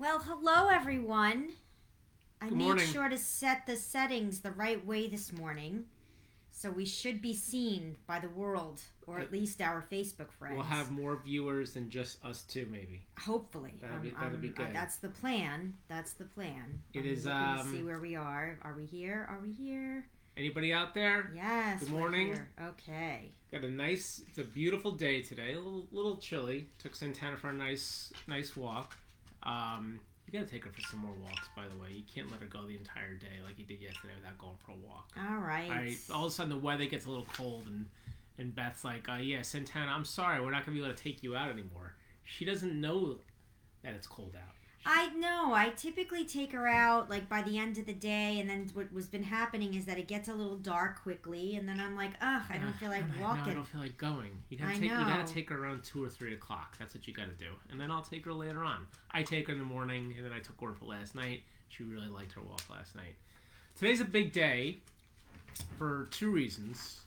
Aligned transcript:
Well, 0.00 0.18
hello 0.20 0.68
everyone. 0.68 1.50
I 2.40 2.48
Good 2.48 2.56
made 2.56 2.64
morning. 2.64 2.86
sure 2.86 3.10
to 3.10 3.18
set 3.18 3.66
the 3.66 3.76
settings 3.76 4.40
the 4.40 4.50
right 4.52 4.82
way 4.86 5.08
this 5.08 5.30
morning. 5.30 5.84
So 6.52 6.70
we 6.70 6.86
should 6.86 7.20
be 7.20 7.34
seen 7.34 7.96
by 8.06 8.18
the 8.18 8.30
world, 8.30 8.80
or 9.06 9.18
at 9.18 9.30
least 9.30 9.60
our 9.60 9.84
Facebook 9.92 10.32
friends. 10.32 10.54
We'll 10.56 10.64
have 10.64 10.90
more 10.90 11.20
viewers 11.22 11.74
than 11.74 11.90
just 11.90 12.24
us 12.24 12.44
two, 12.44 12.66
maybe. 12.72 13.02
Hopefully. 13.18 13.74
That'd 13.78 14.00
be- 14.00 14.12
Um, 14.12 14.20
that'd 14.22 14.40
be 14.40 14.48
um, 14.48 14.54
uh, 14.56 14.64
good. 14.64 14.74
that's 14.74 14.96
the 14.96 15.10
plan. 15.10 15.76
That's 15.88 16.14
the 16.14 16.24
plan. 16.24 16.82
It 16.94 17.00
I'm 17.00 17.06
is, 17.06 17.26
um, 17.26 17.70
see 17.70 17.82
where 17.82 18.00
we 18.00 18.16
are. 18.16 18.58
Are 18.62 18.72
we 18.72 18.86
here? 18.86 19.26
Are 19.28 19.38
we 19.38 19.52
here? 19.52 20.06
Anybody 20.34 20.72
out 20.72 20.94
there? 20.94 21.30
Yes. 21.34 21.80
Good 21.80 21.90
morning. 21.90 22.40
Okay. 22.62 23.32
Got 23.52 23.64
a 23.64 23.70
nice. 23.70 24.22
It's 24.28 24.38
a 24.38 24.44
beautiful 24.44 24.92
day 24.92 25.20
today. 25.20 25.52
A 25.52 25.56
little, 25.58 25.86
little 25.92 26.16
chilly. 26.16 26.70
Took 26.78 26.94
Santana 26.94 27.36
for 27.36 27.50
a 27.50 27.52
nice, 27.52 28.14
nice 28.26 28.56
walk. 28.56 28.96
Um, 29.42 30.00
you 30.26 30.38
gotta 30.38 30.50
take 30.50 30.64
her 30.64 30.70
for 30.70 30.80
some 30.82 31.00
more 31.00 31.14
walks, 31.22 31.48
by 31.56 31.64
the 31.66 31.76
way. 31.76 31.88
You 31.92 32.02
can't 32.12 32.30
let 32.30 32.40
her 32.40 32.46
go 32.46 32.66
the 32.66 32.76
entire 32.76 33.14
day 33.14 33.40
like 33.44 33.58
you 33.58 33.64
did 33.64 33.80
yesterday 33.80 34.14
without 34.16 34.38
going 34.38 34.56
for 34.64 34.72
a 34.72 34.76
walk. 34.76 35.10
All 35.16 35.38
right. 35.38 35.68
All 35.70 35.76
right. 35.76 35.96
All 36.12 36.26
of 36.26 36.32
a 36.32 36.34
sudden, 36.34 36.50
the 36.50 36.58
weather 36.58 36.86
gets 36.86 37.06
a 37.06 37.10
little 37.10 37.26
cold, 37.32 37.64
and 37.66 37.86
and 38.38 38.54
Beth's 38.54 38.84
like, 38.84 39.08
uh, 39.08 39.14
"Yeah, 39.14 39.42
Santana, 39.42 39.90
I'm 39.90 40.04
sorry, 40.04 40.40
we're 40.40 40.52
not 40.52 40.64
gonna 40.64 40.76
be 40.76 40.84
able 40.84 40.94
to 40.94 41.02
take 41.02 41.22
you 41.22 41.34
out 41.36 41.50
anymore." 41.50 41.94
She 42.24 42.44
doesn't 42.44 42.80
know 42.80 43.18
that 43.82 43.94
it's 43.94 44.06
cold 44.06 44.36
out. 44.36 44.54
I 44.86 45.10
know. 45.10 45.52
I 45.52 45.70
typically 45.76 46.24
take 46.24 46.52
her 46.52 46.66
out 46.66 47.10
like 47.10 47.28
by 47.28 47.42
the 47.42 47.58
end 47.58 47.76
of 47.78 47.86
the 47.86 47.92
day, 47.92 48.40
and 48.40 48.48
then 48.48 48.70
what 48.72 48.92
was 48.92 49.06
been 49.06 49.22
happening 49.22 49.74
is 49.74 49.84
that 49.84 49.98
it 49.98 50.08
gets 50.08 50.28
a 50.28 50.34
little 50.34 50.56
dark 50.56 51.02
quickly, 51.02 51.56
and 51.56 51.68
then 51.68 51.78
I'm 51.80 51.96
like, 51.96 52.12
ugh, 52.22 52.42
I 52.48 52.56
don't 52.58 52.74
feel 52.76 52.88
like 52.88 53.02
I'm 53.02 53.20
No, 53.20 53.50
I 53.50 53.54
don't 53.54 53.66
feel 53.66 53.80
like 53.80 53.98
going. 53.98 54.30
You 54.48 54.58
gotta 54.58 54.70
I 54.70 54.74
take. 54.74 54.82
You 54.84 54.88
gotta 54.88 55.32
take 55.32 55.50
her 55.50 55.62
around 55.62 55.84
two 55.84 56.02
or 56.02 56.08
three 56.08 56.34
o'clock. 56.34 56.76
That's 56.78 56.94
what 56.94 57.06
you 57.06 57.12
gotta 57.12 57.32
do, 57.32 57.50
and 57.70 57.80
then 57.80 57.90
I'll 57.90 58.02
take 58.02 58.24
her 58.24 58.32
later 58.32 58.64
on. 58.64 58.86
I 59.10 59.22
take 59.22 59.48
her 59.48 59.52
in 59.52 59.58
the 59.58 59.64
morning, 59.64 60.14
and 60.16 60.24
then 60.24 60.32
I 60.32 60.38
took 60.38 60.60
her 60.60 60.72
for 60.72 60.86
last 60.86 61.14
night. 61.14 61.42
She 61.68 61.82
really 61.84 62.08
liked 62.08 62.32
her 62.32 62.40
walk 62.40 62.62
last 62.70 62.96
night. 62.96 63.14
Today's 63.78 64.00
a 64.00 64.04
big 64.04 64.32
day 64.32 64.78
for 65.78 66.08
two 66.10 66.30
reasons. 66.30 67.00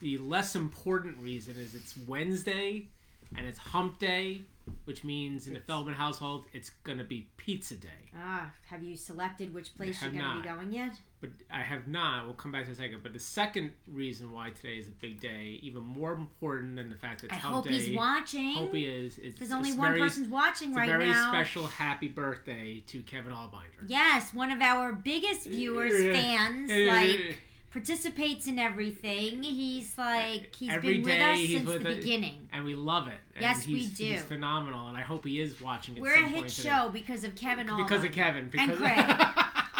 The 0.00 0.18
less 0.18 0.54
important 0.54 1.16
reason 1.18 1.56
is 1.56 1.74
it's 1.74 1.94
Wednesday, 2.06 2.88
and 3.36 3.46
it's 3.46 3.58
Hump 3.58 3.98
Day, 3.98 4.42
which 4.84 5.04
means 5.04 5.46
in 5.46 5.54
the 5.54 5.60
Feldman 5.60 5.94
household 5.94 6.44
it's 6.52 6.70
gonna 6.84 7.04
be 7.04 7.28
Pizza 7.36 7.74
Day. 7.74 7.88
Ah, 8.16 8.50
have 8.68 8.82
you 8.82 8.96
selected 8.96 9.52
which 9.52 9.74
place 9.76 10.00
you're 10.00 10.10
going 10.10 10.24
to 10.36 10.40
be 10.40 10.48
going 10.48 10.72
yet? 10.72 10.92
But 11.20 11.30
I 11.50 11.62
have 11.62 11.88
not. 11.88 12.26
We'll 12.26 12.34
come 12.34 12.52
back 12.52 12.66
to 12.66 12.72
a 12.72 12.74
second. 12.74 13.00
But 13.02 13.12
the 13.12 13.18
second 13.18 13.72
reason 13.88 14.30
why 14.30 14.50
today 14.50 14.76
is 14.76 14.86
a 14.86 14.92
big 14.92 15.20
day, 15.20 15.58
even 15.62 15.82
more 15.82 16.12
important 16.12 16.76
than 16.76 16.90
the 16.90 16.96
fact 16.96 17.22
that 17.22 17.32
I 17.32 17.36
it's 17.36 17.44
Hump 17.44 17.54
hope 17.56 17.64
Day, 17.64 17.72
he's 17.72 17.96
watching. 17.96 18.54
hope 18.54 18.72
he 18.74 18.84
is. 18.84 19.18
It's, 19.18 19.38
There's 19.38 19.50
only 19.50 19.70
it's 19.70 19.78
one 19.78 19.88
very, 19.88 20.00
person's 20.00 20.28
watching 20.28 20.68
it's 20.70 20.76
right 20.78 20.88
a 20.88 20.92
very 20.92 21.10
now. 21.10 21.30
special 21.30 21.66
happy 21.66 22.08
birthday 22.08 22.84
to 22.86 23.02
Kevin 23.02 23.32
Allbinder. 23.32 23.88
Yes, 23.88 24.32
one 24.32 24.52
of 24.52 24.60
our 24.60 24.92
biggest 24.92 25.46
viewers, 25.46 25.92
fans, 26.16 26.70
like 26.88 27.38
participates 27.74 28.46
in 28.46 28.56
everything. 28.56 29.42
He's 29.42 29.98
like 29.98 30.54
he's 30.54 30.70
Every 30.70 30.98
been 31.00 31.02
with 31.02 31.20
us 31.20 31.38
since 31.38 31.66
with 31.68 31.82
the 31.82 31.94
beginning. 31.96 32.48
and 32.52 32.64
we 32.64 32.76
love 32.76 33.08
it. 33.08 33.18
And 33.34 33.42
Yes, 33.42 33.66
we 33.66 33.80
he's, 33.80 33.98
do. 33.98 34.04
He's 34.04 34.22
phenomenal, 34.22 34.86
and 34.86 34.96
I 34.96 35.00
hope 35.00 35.26
he 35.26 35.40
is 35.40 35.60
watching. 35.60 35.96
At 35.96 36.02
We're 36.02 36.14
a 36.14 36.22
hit 36.28 36.34
point 36.36 36.48
today. 36.50 36.68
show 36.68 36.88
because 36.90 37.24
of 37.24 37.34
Kevin 37.34 37.68
Allman. 37.68 37.84
Because 37.84 38.04
of 38.04 38.12
Kevin. 38.12 38.48
Because 38.48 38.78
Craig. 38.78 38.96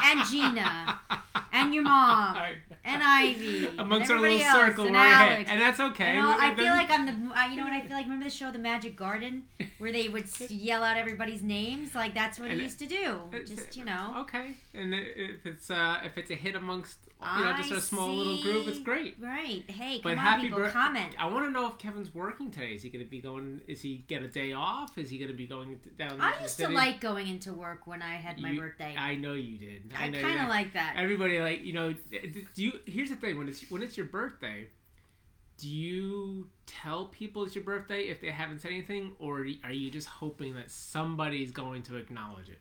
and 0.04 0.26
Gina 0.28 0.98
and 1.54 1.74
your 1.74 1.84
mom 1.84 2.36
and 2.84 3.02
Ivy 3.02 3.66
Amongst 3.78 4.10
and 4.10 4.18
our 4.18 4.22
little 4.28 4.40
else, 4.46 4.52
circle, 4.58 4.86
and 4.86 4.96
hit, 4.96 5.04
Alex. 5.04 5.50
and 5.50 5.60
that's 5.60 5.80
okay. 5.80 6.16
And 6.16 6.26
all- 6.26 6.40
I 6.40 6.54
feel 6.54 6.66
like 6.66 6.90
I'm 6.90 7.06
the. 7.06 7.12
Uh, 7.38 7.46
you 7.48 7.56
know 7.56 7.64
what 7.64 7.72
I 7.72 7.80
feel 7.80 7.92
like? 7.96 8.04
Remember 8.04 8.24
the 8.24 8.30
show, 8.30 8.50
The 8.50 8.58
Magic 8.58 8.96
Garden, 8.96 9.44
where 9.78 9.92
they 9.92 10.08
would 10.08 10.26
yell 10.50 10.82
out 10.84 10.96
everybody's 10.96 11.42
names? 11.42 11.94
Like 11.94 12.14
that's 12.14 12.38
what 12.38 12.50
And 12.50 12.60
used 12.60 12.78
to 12.80 12.86
do. 12.86 13.20
Just 13.46 13.76
you 13.76 13.84
know. 13.84 14.14
Okay, 14.20 14.54
and 14.74 14.94
if 14.94 15.46
it's 15.46 15.70
uh, 15.70 15.98
if 16.04 16.18
it's 16.18 16.30
a 16.30 16.34
hit 16.34 16.54
amongst 16.56 16.98
you 17.38 17.44
know 17.44 17.54
just 17.56 17.72
I 17.72 17.76
a 17.76 17.80
small 17.80 18.12
little 18.14 18.42
group, 18.42 18.66
it's 18.68 18.78
great. 18.80 19.16
Right. 19.20 19.64
Hey, 19.68 20.00
But 20.02 20.12
on, 20.12 20.18
happy 20.18 20.42
people, 20.42 20.58
bir- 20.58 20.70
comment. 20.70 21.14
I 21.18 21.26
want 21.26 21.46
to 21.46 21.50
know 21.50 21.68
if 21.68 21.78
Kevin's 21.78 22.14
working 22.14 22.50
today. 22.50 22.72
Is 22.74 22.82
he 22.82 22.90
going 22.90 23.04
to 23.04 23.10
be 23.10 23.20
going? 23.20 23.60
Is 23.66 23.80
he 23.80 24.04
get 24.08 24.22
a 24.22 24.28
day 24.28 24.52
off? 24.52 24.98
Is 24.98 25.08
he 25.08 25.16
going 25.18 25.30
to 25.30 25.36
be 25.36 25.46
going 25.46 25.80
down? 25.98 26.20
I 26.20 26.34
used 26.42 26.58
to 26.58 26.68
like 26.68 27.00
going 27.00 27.28
into 27.28 27.52
work 27.54 27.86
when 27.86 28.02
I 28.02 28.14
had 28.16 28.38
my 28.40 28.50
You- 28.50 28.60
birthday. 28.60 28.94
I 28.98 29.14
know 29.14 29.32
you 29.34 29.56
did. 29.56 29.92
I 29.98 30.08
know 30.08 30.20
kind 30.20 30.40
of 30.40 30.48
like 30.48 30.74
that. 30.74 30.94
Everybody 30.98 31.40
like 31.44 31.64
you 31.64 31.72
know. 31.72 31.94
Do 32.54 32.62
you? 32.62 32.72
Here's 32.86 33.10
the 33.10 33.16
thing. 33.16 33.38
When 33.38 33.48
it's 33.48 33.62
when 33.70 33.82
it's 33.82 33.96
your 33.96 34.06
birthday, 34.06 34.68
do 35.58 35.68
you 35.68 36.48
tell 36.66 37.06
people 37.06 37.44
it's 37.44 37.54
your 37.54 37.64
birthday 37.64 38.02
if 38.08 38.20
they 38.20 38.30
haven't 38.30 38.60
said 38.60 38.70
anything, 38.70 39.12
or 39.18 39.46
are 39.64 39.72
you 39.72 39.90
just 39.90 40.08
hoping 40.08 40.54
that 40.54 40.70
somebody's 40.70 41.50
going 41.52 41.82
to 41.84 41.96
acknowledge 41.96 42.48
it? 42.48 42.58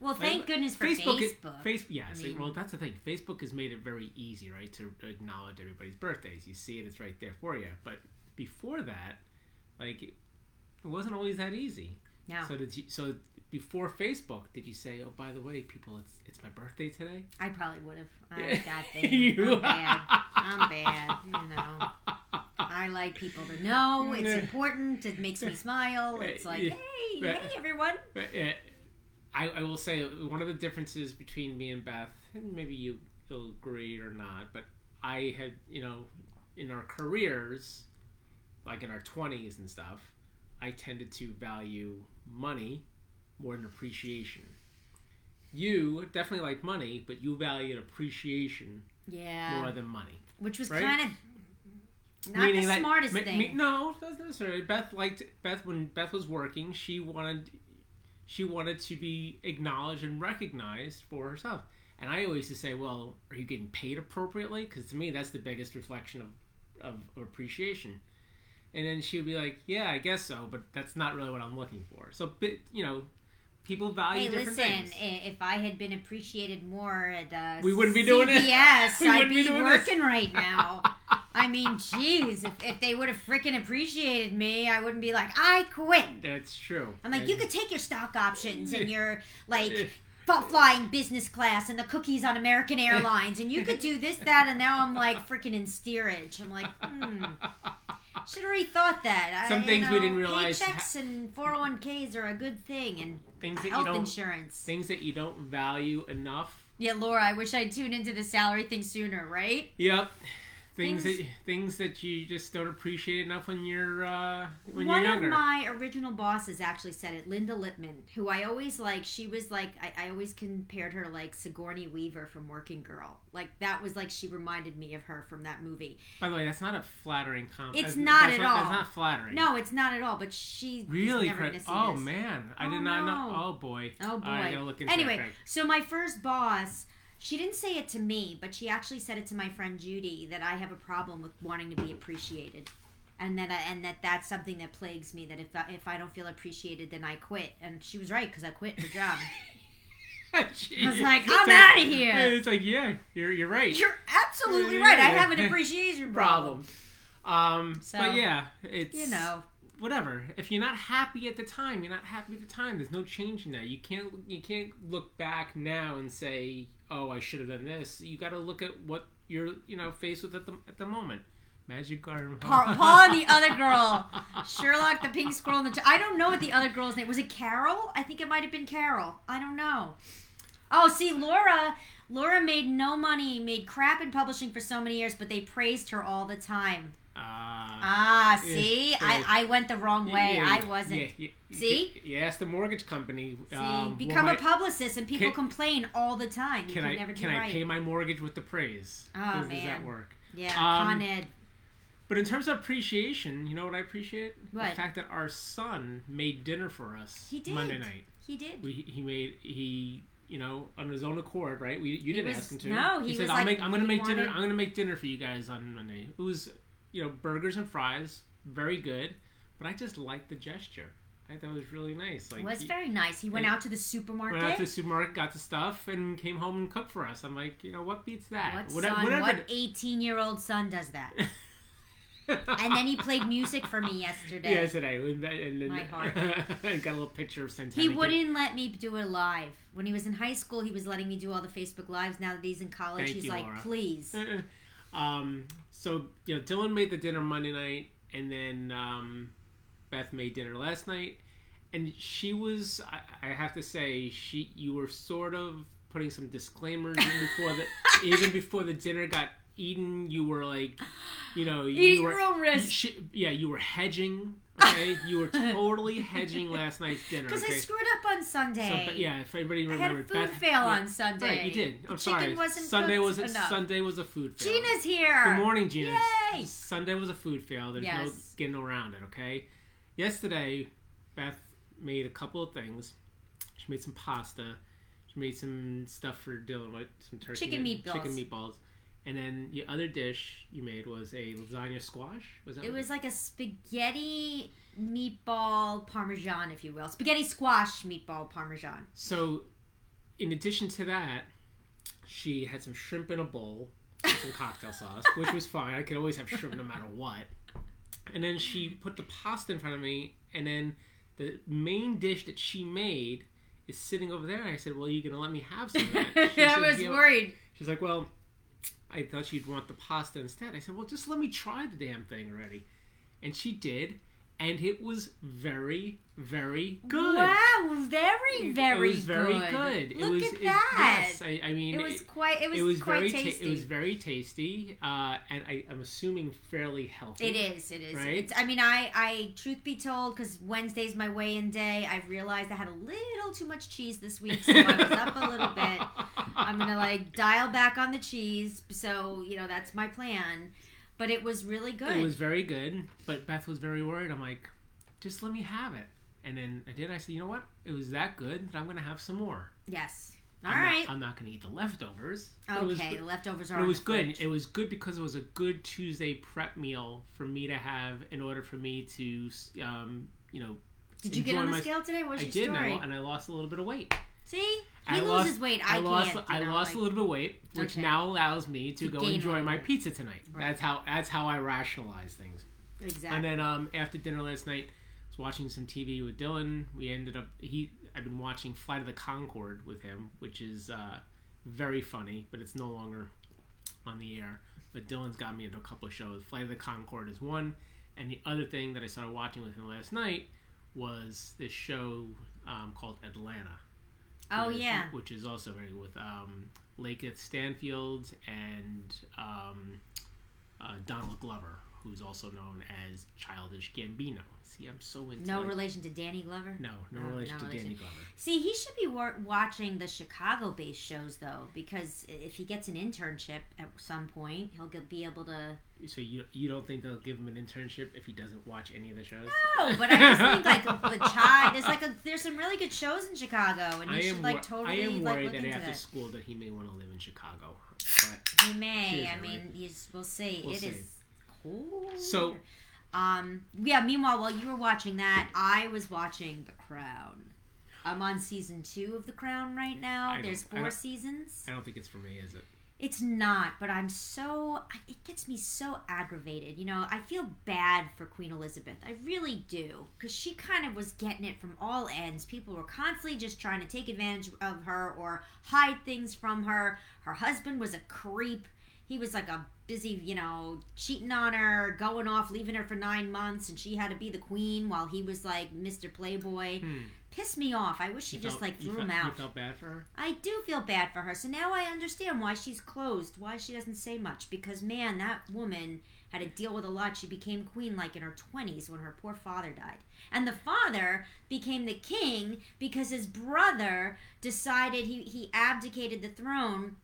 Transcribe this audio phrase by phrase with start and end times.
[0.00, 1.56] Well, thank Like, goodness for Facebook, Facebook.
[1.56, 2.20] is, face, yes.
[2.20, 2.94] I mean- well, that's the thing.
[3.04, 6.46] Facebook has made it very easy, right, to acknowledge everybody's birthdays.
[6.46, 7.66] You see it; it's right there for you.
[7.82, 7.94] But
[8.36, 9.18] before that,
[9.80, 10.14] like, it
[10.84, 11.96] wasn't always that easy.
[12.28, 12.84] no, So did you?
[12.86, 13.14] So
[13.50, 17.24] before Facebook, did you say, "Oh, by the way, people, it's it's my birthday today"?
[17.40, 18.06] I probably would have.
[18.30, 18.60] I'm Yeah.
[18.64, 19.02] that.
[19.10, 20.00] You- I'm bad.
[20.34, 21.16] I'm bad.
[21.26, 21.88] You know.
[22.58, 24.12] I like people to know.
[24.16, 25.06] It's important.
[25.06, 26.20] It makes me smile.
[26.22, 26.74] It's like, hey,
[27.22, 27.38] Right.
[27.38, 27.94] hey, everyone.
[28.14, 28.52] But, uh,
[29.34, 32.98] I, I will say one of the differences between me and Beth, and maybe you
[33.30, 34.64] will agree or not, but
[35.02, 36.04] I had, you know,
[36.56, 37.84] in our careers,
[38.66, 40.00] like in our 20s and stuff,
[40.60, 42.82] I tended to value money
[43.40, 44.42] more than appreciation.
[45.52, 49.60] You definitely like money, but you valued appreciation Yeah.
[49.60, 50.20] more than money.
[50.38, 50.82] Which was right?
[50.82, 53.38] kind of not Meaning the smartest me- thing.
[53.38, 54.60] me- no, that's not necessarily.
[54.62, 56.72] Beth liked Beth when Beth was working.
[56.72, 57.50] She wanted
[58.26, 61.62] she wanted to be acknowledged and recognized for herself.
[61.98, 65.10] And I always used to say, "Well, are you getting paid appropriately?" Because to me,
[65.10, 66.28] that's the biggest reflection of,
[66.82, 68.00] of of appreciation.
[68.74, 71.40] And then she would be like, "Yeah, I guess so, but that's not really what
[71.40, 73.04] I'm looking for." So, but, you know,
[73.64, 74.72] people value Hey, different listen!
[74.86, 74.90] things.
[75.00, 78.42] If I had been appreciated more at uh, We wouldn't be doing it.
[79.00, 79.86] We I'd be be doing this.
[79.86, 80.82] working right now.
[81.34, 85.30] I mean, jeez, if, if they would have freaking appreciated me, I wouldn't be like,
[85.36, 86.22] I quit.
[86.22, 86.94] That's true.
[87.04, 89.90] I'm like, And- you could take your stock options and your like
[90.48, 94.46] flying business class and the cookies on American Airlines, and you could do this, that,
[94.48, 96.40] and now I'm like freaking in steerage.
[96.40, 97.24] I'm like, hmm.
[98.26, 99.42] Should have already thought that.
[99.44, 103.20] I- Some you things we didn't realize Paychecks and 401ks are a good thing, and
[103.40, 104.62] things that you health don't insurance.
[104.64, 108.62] things that you don't value enough Yeah, Laura, I wish I'd tuned into the salary
[108.64, 109.70] thing sooner, right?
[109.78, 110.10] Yep.
[110.78, 115.02] Things, Things- that things that you just don't appreciate enough when you're uh, when One
[115.02, 115.26] you're younger.
[115.26, 119.04] of my original bosses actually said it, Linda Lippman, who I always like.
[119.04, 123.16] She was like, I, I always compared her to like Sigourney Weaver from Working Girl.
[123.32, 125.98] Like that was like she reminded me of her from that movie.
[126.20, 127.76] By the way, that's not a flattering comment.
[127.76, 128.72] It's not that's at That's all.
[128.72, 129.34] not flattering.
[129.34, 130.16] No, it's not at all.
[130.16, 131.52] But she Really, never Craig?
[131.54, 132.04] gonna see Oh this.
[132.04, 133.34] man, I Oh, did not know.
[133.36, 133.94] Oh boy.
[134.00, 134.28] Oh boy.
[134.28, 136.86] I gotta look into anyway, so my first boss,
[137.18, 140.26] she didn't say it to me, but she actually said it to my friend Judy
[140.30, 142.70] that I have a problem with wanting to be appreciated.
[143.20, 145.26] and that I, and that that's something that plagues me.
[145.26, 147.50] That if I, if I don't feel appreciated, then I quit.
[147.60, 149.18] And she was right because I quit her job.
[150.34, 150.46] I
[150.86, 152.14] was like, I'm out of here.
[152.16, 153.74] It's like, yeah, you're you're right.
[153.76, 154.98] You're absolutely right.
[154.98, 156.64] I have an appreciation problem.
[157.24, 157.64] problem.
[157.64, 159.42] Um, so, but yeah, it's you know
[159.80, 160.24] whatever.
[160.36, 162.78] If you're not happy at the time, you're not happy at the time.
[162.78, 163.64] There's no change in that.
[163.64, 168.00] You can't you can't look back now and say, "Oh, I should have done this."
[168.00, 170.86] You got to look at what you're you know faced with at the at the
[170.86, 171.22] moment.
[171.68, 172.36] Magic Garden.
[172.40, 174.08] Paul, Paul and the other girl,
[174.46, 175.72] Sherlock, the pink squirrel, and the.
[175.72, 177.18] T- I don't know what the other girl's name was.
[177.18, 177.92] It Carol?
[177.94, 179.16] I think it might have been Carol.
[179.28, 179.94] I don't know.
[180.70, 181.76] Oh, see, Laura.
[182.10, 185.90] Laura made no money, made crap in publishing for so many years, but they praised
[185.90, 186.94] her all the time.
[187.18, 190.34] Uh, ah, see, I, I went the wrong way.
[190.36, 191.00] Yeah, I wasn't.
[191.00, 191.28] Yeah, yeah,
[191.58, 193.38] see, you asked the mortgage company.
[193.50, 196.66] See, um, become a publicist, and people can, complain all the time.
[196.68, 197.52] You can, can I can I right.
[197.52, 199.08] pay my mortgage with the praise?
[199.14, 200.16] Oh man, does that work?
[200.34, 201.26] Yeah, um, Con Ed.
[202.08, 204.34] But in terms of appreciation, you know what I appreciate?
[204.52, 204.70] What?
[204.70, 207.26] The fact that our son made dinner for us.
[207.30, 207.54] He did.
[207.54, 208.04] Monday night.
[208.26, 208.62] He did.
[208.62, 211.80] We, he made he you know on his own accord, right?
[211.80, 212.68] We you didn't was, ask him to.
[212.68, 214.16] No, he, he said, was "I'll like, make I'm gonna make wanted...
[214.16, 214.30] dinner.
[214.30, 216.50] I'm gonna make dinner for you guys on Monday." It was
[216.92, 219.14] you know burgers and fries, very good.
[219.58, 220.92] But I just liked the gesture.
[221.30, 222.32] I thought it was really nice.
[222.32, 223.20] Like it was he, very nice.
[223.20, 224.40] He went out to the supermarket.
[224.40, 227.22] Went out to the supermarket, got the stuff, and came home and cooked for us.
[227.22, 228.54] I'm like, you know, what beats that?
[228.54, 229.04] What whatever, son?
[229.04, 229.22] Whatever.
[229.22, 231.12] What 18 year old son does that?
[232.28, 234.52] and then he played music for me yesterday.
[234.52, 235.22] Yesterday, and
[235.60, 236.14] then, My heart.
[236.62, 237.82] Got a little picture of Santana.
[237.82, 239.50] He wouldn't let me do it live.
[239.74, 242.20] When he was in high school, he was letting me do all the Facebook lives.
[242.20, 243.60] Now that he's in college, Thank he's you, like, Laura.
[243.62, 244.14] please.
[244.92, 249.30] um, so you know, Dylan made the dinner Monday night, and then um,
[249.90, 251.18] Beth made dinner last night,
[251.72, 252.80] and she was.
[252.90, 257.54] I, I have to say, she you were sort of putting some disclaimers in before
[257.56, 257.64] the
[258.06, 260.10] even before the dinner got eaten.
[260.10, 260.78] You were like,
[261.34, 262.70] you know, you Eat were your own risk.
[262.70, 264.34] she, yeah, you were hedging.
[264.70, 267.24] Okay, you were totally hedging last night's dinner.
[267.24, 267.54] Because okay?
[267.54, 268.86] I screwed up on Sunday.
[268.88, 271.26] So, yeah, if anybody I had a remembered, food Beth, fail yeah, on Sunday.
[271.28, 271.78] Right, you did.
[271.88, 272.22] I'm The sorry.
[272.22, 273.48] chicken wasn't Sunday was a, enough.
[273.48, 274.52] Sunday was a food fail.
[274.52, 275.24] Gina's here.
[275.24, 275.98] Good morning, Gina.
[276.34, 276.44] Yay!
[276.44, 277.72] Sunday was a food fail.
[277.72, 279.00] There's no getting around it.
[279.04, 279.46] Okay.
[279.96, 280.68] Yesterday,
[281.16, 281.38] Beth
[281.80, 282.94] made a couple of things.
[283.56, 284.54] She made some pasta.
[285.12, 287.92] She made some stuff for Dylan, what some turkey, Chicken meatballs.
[287.92, 288.54] chicken meatballs,
[289.06, 292.24] and then the other dish you made was a lasagna squash.
[292.44, 292.64] Was that?
[292.64, 296.88] It was like a spaghetti meatball parmesan, if you will.
[296.88, 298.86] Spaghetti squash meatball parmesan.
[298.94, 299.42] So,
[300.18, 301.22] in addition to that,
[302.06, 303.70] she had some shrimp in a bowl,
[304.04, 305.74] with some cocktail sauce, which was fine.
[305.74, 307.24] I could always have shrimp no matter what.
[308.14, 310.76] And then she put the pasta in front of me, and then
[311.16, 313.24] the main dish that she made
[313.66, 314.40] is sitting over there.
[314.40, 316.78] And I said, "Well, are you gonna let me have some of that?" I was
[316.78, 317.34] worried.
[317.54, 318.08] She's like, "Well,
[318.90, 321.76] I thought she'd want the pasta instead." I said, "Well, just let me try the
[321.76, 322.64] damn thing already,"
[323.22, 324.00] and she did,
[324.40, 327.16] and it was very, very good.
[327.16, 329.50] Wow, very, very it was very good.
[329.50, 329.96] good.
[329.96, 331.04] Look it was, at it- that.
[331.08, 332.40] yes, I, I mean, It was quite.
[332.42, 333.46] It was, it was quite very ta- tasty.
[333.46, 337.26] it was very tasty, uh, and I, I'm assuming fairly healthy.
[337.26, 337.70] It is.
[337.72, 337.94] It is.
[337.94, 338.18] Right?
[338.18, 342.52] It's, I mean, I, I, truth be told, because Wednesday's my weigh-in day, I realized
[342.52, 345.48] I had a little too much cheese this week, so I was up a little
[345.48, 345.80] bit.
[346.36, 350.52] I'm gonna like dial back on the cheese, so you know that's my plan.
[350.98, 351.96] But it was really good.
[351.96, 354.10] It was very good, but Beth was very worried.
[354.10, 354.50] I'm like,
[355.00, 355.86] just let me have it.
[356.24, 356.90] And then I did.
[356.90, 357.44] I said, you know what?
[357.64, 359.50] It was that good that I'm gonna have some more.
[359.66, 360.12] yes.
[360.44, 360.84] All I'm right.
[360.86, 362.30] Not, I'm not gonna eat the leftovers.
[362.48, 362.90] was okay.
[362.90, 363.60] good- The leftovers are.
[363.60, 364.04] It was good.
[364.06, 364.20] fridge.
[364.20, 368.02] It was good because it was a good Tuesday prep meal for me to have
[368.12, 369.30] in order for me to,
[369.64, 370.56] um, you know.
[371.02, 372.04] Did you get on the my- scale today?
[372.04, 373.92] What's I your did, and I, and I lost a little bit of weight.
[374.26, 375.60] See, he I loses lost- weight.
[375.64, 376.12] I, lost.
[376.12, 376.24] can't.
[376.28, 377.82] I know, lost like- a little bit of weight, which Okay.
[377.82, 380.22] now allows me to To go enjoy my pizza tonight.
[380.32, 380.48] Right.
[380.48, 380.82] That's how.
[380.86, 382.44] That's how I rationalize things.
[382.80, 383.08] Exactly.
[383.10, 384.72] And then um, after dinner last night, I
[385.10, 386.64] was watching some TV with Dylan.
[386.76, 387.70] We ended up he.
[387.96, 390.98] I've been watching Flight of the Concord with him, which is uh,
[391.46, 393.10] very funny, but it's no longer
[393.86, 394.40] on the air.
[394.72, 396.22] But Dylan's got me into a couple of shows.
[396.30, 397.56] Flight of the Concord is one,
[397.96, 400.28] and the other thing that I started watching with him last night
[400.74, 402.06] was this show
[402.46, 403.58] um, called Atlanta.
[404.30, 404.84] Oh yeah.
[404.92, 409.80] which is also very with um, LaKeith Stanfield and um,
[410.60, 411.58] uh, Donald Glover,
[411.88, 414.18] who's also known as Childish Gambino.
[414.42, 416.56] See, I'm so into No like- relation to Danny Glover.
[416.58, 417.62] no, no, No, relation no to relation.
[417.64, 417.92] Danny Glover.
[418.16, 422.74] See, he should be wa- watching the Chicago-based shows though, because if he gets an
[422.74, 425.56] internship at some point, he'll be able to.
[425.86, 428.90] So you you don't think they'll give him an internship if he doesn't watch any
[428.90, 429.28] of the shows?
[429.58, 430.64] No, but I just think like
[430.98, 431.54] the child.
[431.54, 434.82] There's like a there's some really good shows in Chicago, and he should like totally
[434.82, 435.76] I am like worried look that after that.
[435.76, 437.54] school that he may want to live in Chicago.
[438.10, 439.08] But He may.
[439.08, 440.42] I mean, he's, we'll see.
[440.44, 440.76] We'll It is
[441.96, 442.36] So,
[442.94, 443.80] Um, yeah.
[443.82, 447.22] Meanwhile, while you were watching that, I was watching The Crown.
[447.84, 450.12] I'm on season two of The Crown right now.
[450.12, 451.44] I There's four don't- seasons.
[451.46, 452.44] I don't think it's for me, is it?
[452.78, 454.62] It's not, but I'm so.
[454.86, 456.56] It gets me so aggravated.
[456.58, 458.76] You know, I feel bad for Queen Elizabeth.
[458.86, 459.88] I really do.
[459.98, 462.24] Because she kind of was getting it from all ends.
[462.24, 466.78] People were constantly just trying to take advantage of her or hide things from her.
[467.00, 468.46] Her husband was a creep.
[468.88, 472.74] He was like a busy, you know, cheating on her, going off, leaving her for
[472.74, 475.92] nine months, and she had to be the queen while he was like Mr.
[475.92, 476.60] Playboy.
[476.60, 476.78] Hmm.
[477.10, 477.76] Pissed me off.
[477.80, 479.10] I wish she You just felt- like threw him felt- out.
[479.12, 479.86] You felt bad for her.
[479.96, 481.14] I do feel bad for her.
[481.14, 484.30] So now I understand why she's closed, why she doesn't say much.
[484.30, 485.80] Because, man, that woman
[486.10, 486.96] had to deal with a lot.
[486.96, 489.78] She became queen like in her 20s when her poor father died.
[490.12, 496.76] And the father became the king because his brother decided he, he abdicated the throne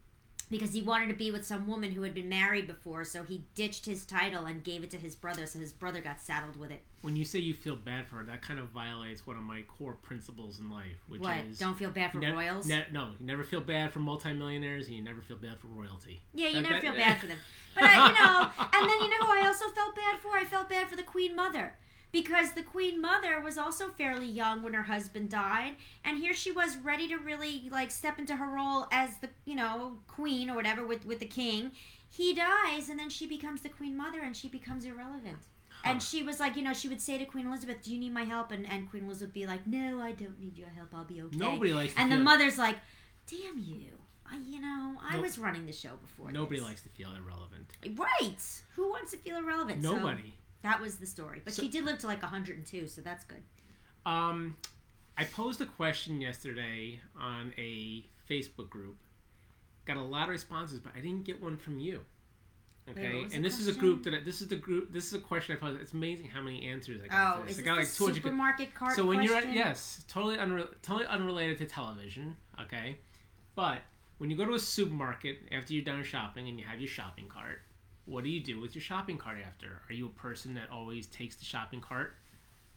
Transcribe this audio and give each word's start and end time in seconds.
because 0.57 0.73
he 0.73 0.83
wanted 0.83 1.09
to 1.09 1.15
be 1.15 1.33
with 1.33 1.45
some 1.45 1.67
woman 1.67 1.91
who 1.91 2.03
had 2.03 2.15
been 2.15 2.29
married 2.29 2.69
before. 2.69 3.03
So 3.05 3.25
he 3.25 3.43
ditched 3.57 3.87
his 3.87 4.05
title 4.07 4.45
and 4.47 4.63
gave 4.63 4.85
it 4.85 4.91
to 4.93 4.97
his 4.97 5.17
brother. 5.17 5.47
So 5.47 5.59
his 5.59 5.73
brother 5.73 6.01
got 6.01 6.21
saddled 6.21 6.57
with 6.57 6.71
it. 6.71 6.81
When 7.03 7.17
you 7.17 7.25
say 7.25 7.41
you 7.41 7.55
feel 7.55 7.75
bad 7.75 8.07
for 8.07 8.17
her, 8.17 8.25
that 8.25 8.41
kind 8.41 8.61
of 8.61 8.69
violates 8.69 9.27
one 9.27 9.37
of 9.37 9.43
my 9.43 9.63
core 9.63 9.95
principles 9.95 10.61
in 10.61 10.71
life, 10.71 10.97
which 11.09 11.21
what? 11.21 11.39
is 11.51 11.59
Don't 11.59 11.77
feel 11.77 11.91
bad 11.91 12.13
for 12.13 12.19
ne- 12.19 12.31
royals? 12.31 12.67
ne- 12.67 12.87
no, 12.93 13.09
you 13.19 13.27
never 13.27 13.43
feel 13.43 13.61
bad 13.61 13.93
for 13.93 13.99
multimillionaires, 13.99 14.87
and 14.87 14.95
you 14.95 15.03
never 15.03 15.21
feel 15.21 15.37
bad 15.37 15.59
for 15.59 15.67
royalty. 15.67 16.23
Yeah, 16.35 16.47
you 16.49 16.55
That- 16.55 16.63
never 16.63 16.75
that- 16.75 16.83
feel 16.83 16.95
bad 17.05 17.19
for 17.21 17.27
them. 17.27 17.39
But 17.75 17.85
I, 17.85 18.07
you 18.09 18.15
know, 18.15 18.51
and 18.73 18.89
then 18.89 19.01
you 19.01 19.11
know 19.11 19.27
who 19.27 19.33
I 19.43 19.47
also 19.49 19.69
felt 19.71 19.97
bad 19.97 20.21
for? 20.21 20.37
I 20.37 20.45
felt 20.45 20.69
bad 20.71 20.89
for 20.89 20.95
the 20.95 21.03
Queen 21.03 21.35
Mother. 21.35 21.75
Because 22.15 22.53
the 22.53 22.63
Queen 22.63 23.01
Mother 23.01 23.41
was 23.41 23.59
also 23.59 23.89
fairly 23.89 24.29
young 24.29 24.63
when 24.63 24.73
her 24.73 24.85
husband 24.85 25.31
died, 25.31 25.75
and 26.05 26.17
here 26.17 26.33
she 26.33 26.53
was 26.53 26.77
ready 26.77 27.09
to 27.09 27.17
really 27.17 27.69
like 27.73 27.91
step 27.91 28.21
into 28.21 28.37
her 28.37 28.47
role 28.47 28.87
as 28.93 29.17
the, 29.17 29.29
you 29.45 29.57
know, 29.57 29.99
queen 30.07 30.49
or 30.49 30.55
whatever 30.55 30.87
with 30.87 31.05
with 31.05 31.19
the 31.19 31.27
king. 31.27 31.73
He 32.09 32.33
dies 32.33 32.89
and 32.89 32.97
then 33.01 33.11
she 33.11 33.27
becomes 33.27 33.63
the 33.63 33.69
Queen 33.69 33.97
Mother 33.97 34.21
and 34.21 34.37
she 34.37 34.49
becomes 34.49 34.85
irrelevant. 34.85 35.39
And 35.85 36.01
she 36.01 36.23
was 36.23 36.39
like, 36.39 36.55
you 36.55 36.63
know, 36.63 36.73
she 36.73 36.89
would 36.89 37.01
say 37.01 37.19
to 37.19 37.25
Queen 37.25 37.49
Elizabeth, 37.49 37.83
"Do 37.83 37.93
you 37.93 37.99
need 37.99 38.15
my 38.15 38.23
help?" 38.23 38.53
And 38.53 38.65
and 38.71 38.89
Queen 38.89 39.07
Elizabeth 39.07 39.31
would 39.31 39.35
be 39.35 39.47
like, 39.49 39.67
"No, 39.67 40.01
I 40.01 40.13
don't 40.13 40.39
need 40.39 40.57
your 40.57 40.69
help. 40.69 40.95
I'll 40.95 41.05
be 41.05 41.21
okay." 41.21 41.37
Nobody 41.37 41.73
likes. 41.75 41.95
To 41.95 42.01
and 42.01 42.13
the 42.13 42.17
feel, 42.17 42.25
mother's 42.25 42.59
like, 42.59 42.77
"Damn 43.27 43.59
you! 43.59 43.91
I, 44.25 44.39
you 44.49 44.61
know, 44.61 44.97
I 45.03 45.15
Nope. 45.15 45.23
was 45.23 45.37
running 45.37 45.67
the 45.67 45.73
show 45.73 45.97
before." 46.01 46.31
Nobody 46.31 46.61
this." 46.61 46.69
likes 46.69 46.83
to 46.83 46.89
feel 46.91 47.13
irrelevant. 47.13 47.73
Right. 47.97 48.39
Who 48.77 48.89
wants 48.89 49.11
to 49.11 49.19
feel 49.19 49.37
irrelevant? 49.37 49.83
Nobody. 49.83 50.35
That 50.65 50.81
was 50.81 50.97
the 50.97 51.07
story. 51.07 51.41
But 51.45 51.53
So- 51.53 51.63
she 51.63 51.69
did 51.69 51.85
live 51.85 51.99
to 52.01 52.07
like 52.07 52.23
102, 52.23 52.89
so 52.89 53.01
that's 53.03 53.25
good. 53.25 53.43
Um, 54.05 54.57
I 55.17 55.25
posed 55.25 55.61
a 55.61 55.67
question 55.67 56.21
yesterday 56.21 57.01
on 57.15 57.55
a 57.57 58.09
Facebook 58.29 58.71
group. 58.71 58.97
Got 59.85 59.99
a 59.99 60.03
lot 60.03 60.25
of 60.25 60.31
responses, 60.31 60.81
but 60.81 60.93
I 60.97 61.01
didn't 61.01 61.25
get 61.25 61.41
one 61.41 61.57
from 61.59 61.79
you. 61.79 62.05
Okay, 62.89 63.25
the 63.25 63.37
and 63.37 63.45
this 63.45 63.59
is 63.61 63.69
a 63.69 63.73
group 63.73 64.03
that 64.05 64.13
I, 64.15 64.21
this 64.21 64.43
is 64.43 64.49
the 64.49 64.57
group. 64.57 64.93
This 64.93 65.07
is 65.07 65.15
a 65.15 65.19
question 65.19 65.57
I 65.57 65.59
posed. 65.59 65.81
It's 65.81 65.93
amazing 65.93 66.29
how 66.29 66.43
many 66.43 66.67
answers 66.67 67.01
I 67.03 67.09
got. 67.09 67.39
Oh, 67.39 67.49
is 67.49 67.59
I 67.59 67.63
got 67.63 67.79
like 67.79 67.91
200 67.91 68.17
supermarket 68.17 68.75
cart 68.75 68.95
so 68.95 69.07
when 69.07 69.23
you're 69.23 69.37
at 69.37 69.51
yes 69.55 70.05
totally 70.07 70.37
unre- 70.37 70.69
totally 70.83 71.07
unrelated 71.07 71.57
to 71.59 71.67
television 71.67 72.37
okay 72.61 72.99
but 73.55 73.81
when 74.19 74.31
you 74.31 74.37
go 74.37 74.45
to 74.45 74.53
a 74.53 74.59
supermarket 74.59 75.39
after 75.51 75.73
you're 75.73 75.85
done 75.85 76.05
shopping 76.05 76.47
and 76.49 76.59
you 76.59 76.67
have 76.67 76.79
your 76.79 76.89
shopping 76.89 77.27
cart 77.27 77.63
what 78.07 78.25
do 78.25 78.31
you 78.31 78.41
do 78.41 78.61
with 78.61 78.75
your 78.75 78.83
shopping 78.83 79.17
cart 79.17 79.39
after? 79.47 79.81
Are 79.89 79.93
you 79.93 80.07
a 80.07 80.21
person 80.21 80.55
that 80.55 80.71
always 80.71 81.07
takes 81.07 81.37
the 81.37 81.45
shopping 81.45 81.81
cart 81.81 82.15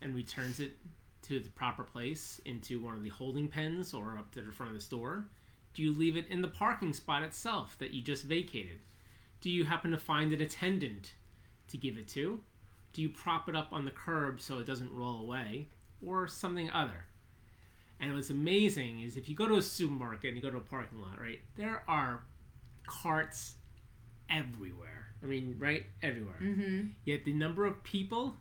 and 0.02 0.16
returns 0.16 0.60
it 0.60 0.78
to 1.24 1.40
the 1.40 1.50
proper 1.50 1.84
place 1.84 2.40
into 2.46 2.82
one 2.82 2.96
of 2.96 3.04
the 3.04 3.10
holding 3.10 3.48
pens 3.48 3.94
or 3.94 4.18
up 4.18 4.32
to 4.34 4.42
the 4.42 4.52
front 4.52 4.72
of 4.72 4.78
the 4.78 4.84
store? 4.84 5.26
Do 5.74 5.84
you 5.84 5.94
leave 5.94 6.18
it 6.18 6.28
in 6.30 6.42
the 6.42 6.48
parking 6.48 6.94
spot 6.94 7.24
itself 7.24 7.76
that 7.80 7.92
you 7.92 8.02
just 8.02 8.24
vacated? 8.24 8.80
Do 9.42 9.50
you 9.50 9.66
happen 9.66 9.92
to 9.92 9.98
find 9.98 10.34
an 10.34 10.42
attendant 10.42 11.14
to 11.70 11.78
give 11.78 11.98
it 11.98 12.08
to? 12.10 12.40
Do 12.94 13.02
you 13.02 13.10
prop 13.10 13.50
it 13.50 13.56
up 13.56 13.70
on 13.72 13.86
the 13.86 13.92
curb 13.92 14.42
so 14.42 14.60
it 14.60 14.66
doesn't 14.66 14.92
roll 14.92 15.22
away 15.22 15.68
or 16.04 16.28
something 16.28 16.72
other? 16.72 17.06
And 18.00 18.14
what's 18.14 18.30
amazing 18.30 19.02
is 19.02 19.18
if 19.18 19.28
you 19.28 19.36
go 19.36 19.48
to 19.48 19.56
a 19.56 19.62
supermarket 19.62 20.30
and 20.30 20.38
you 20.38 20.42
go 20.42 20.52
to 20.52 20.58
a 20.58 20.62
parking 20.62 21.02
lot 21.02 21.20
right 21.20 21.40
there 21.56 21.84
are 21.88 22.22
carts 22.86 23.56
everywhere 24.30 25.07
i 25.24 25.26
mean 25.26 25.56
right 25.58 25.86
everywhere 26.04 26.36
Mm-hmm. 26.42 26.88
yet 27.06 27.26
the 27.26 27.34
number 27.34 27.66
of 27.66 27.82
people 27.84 28.36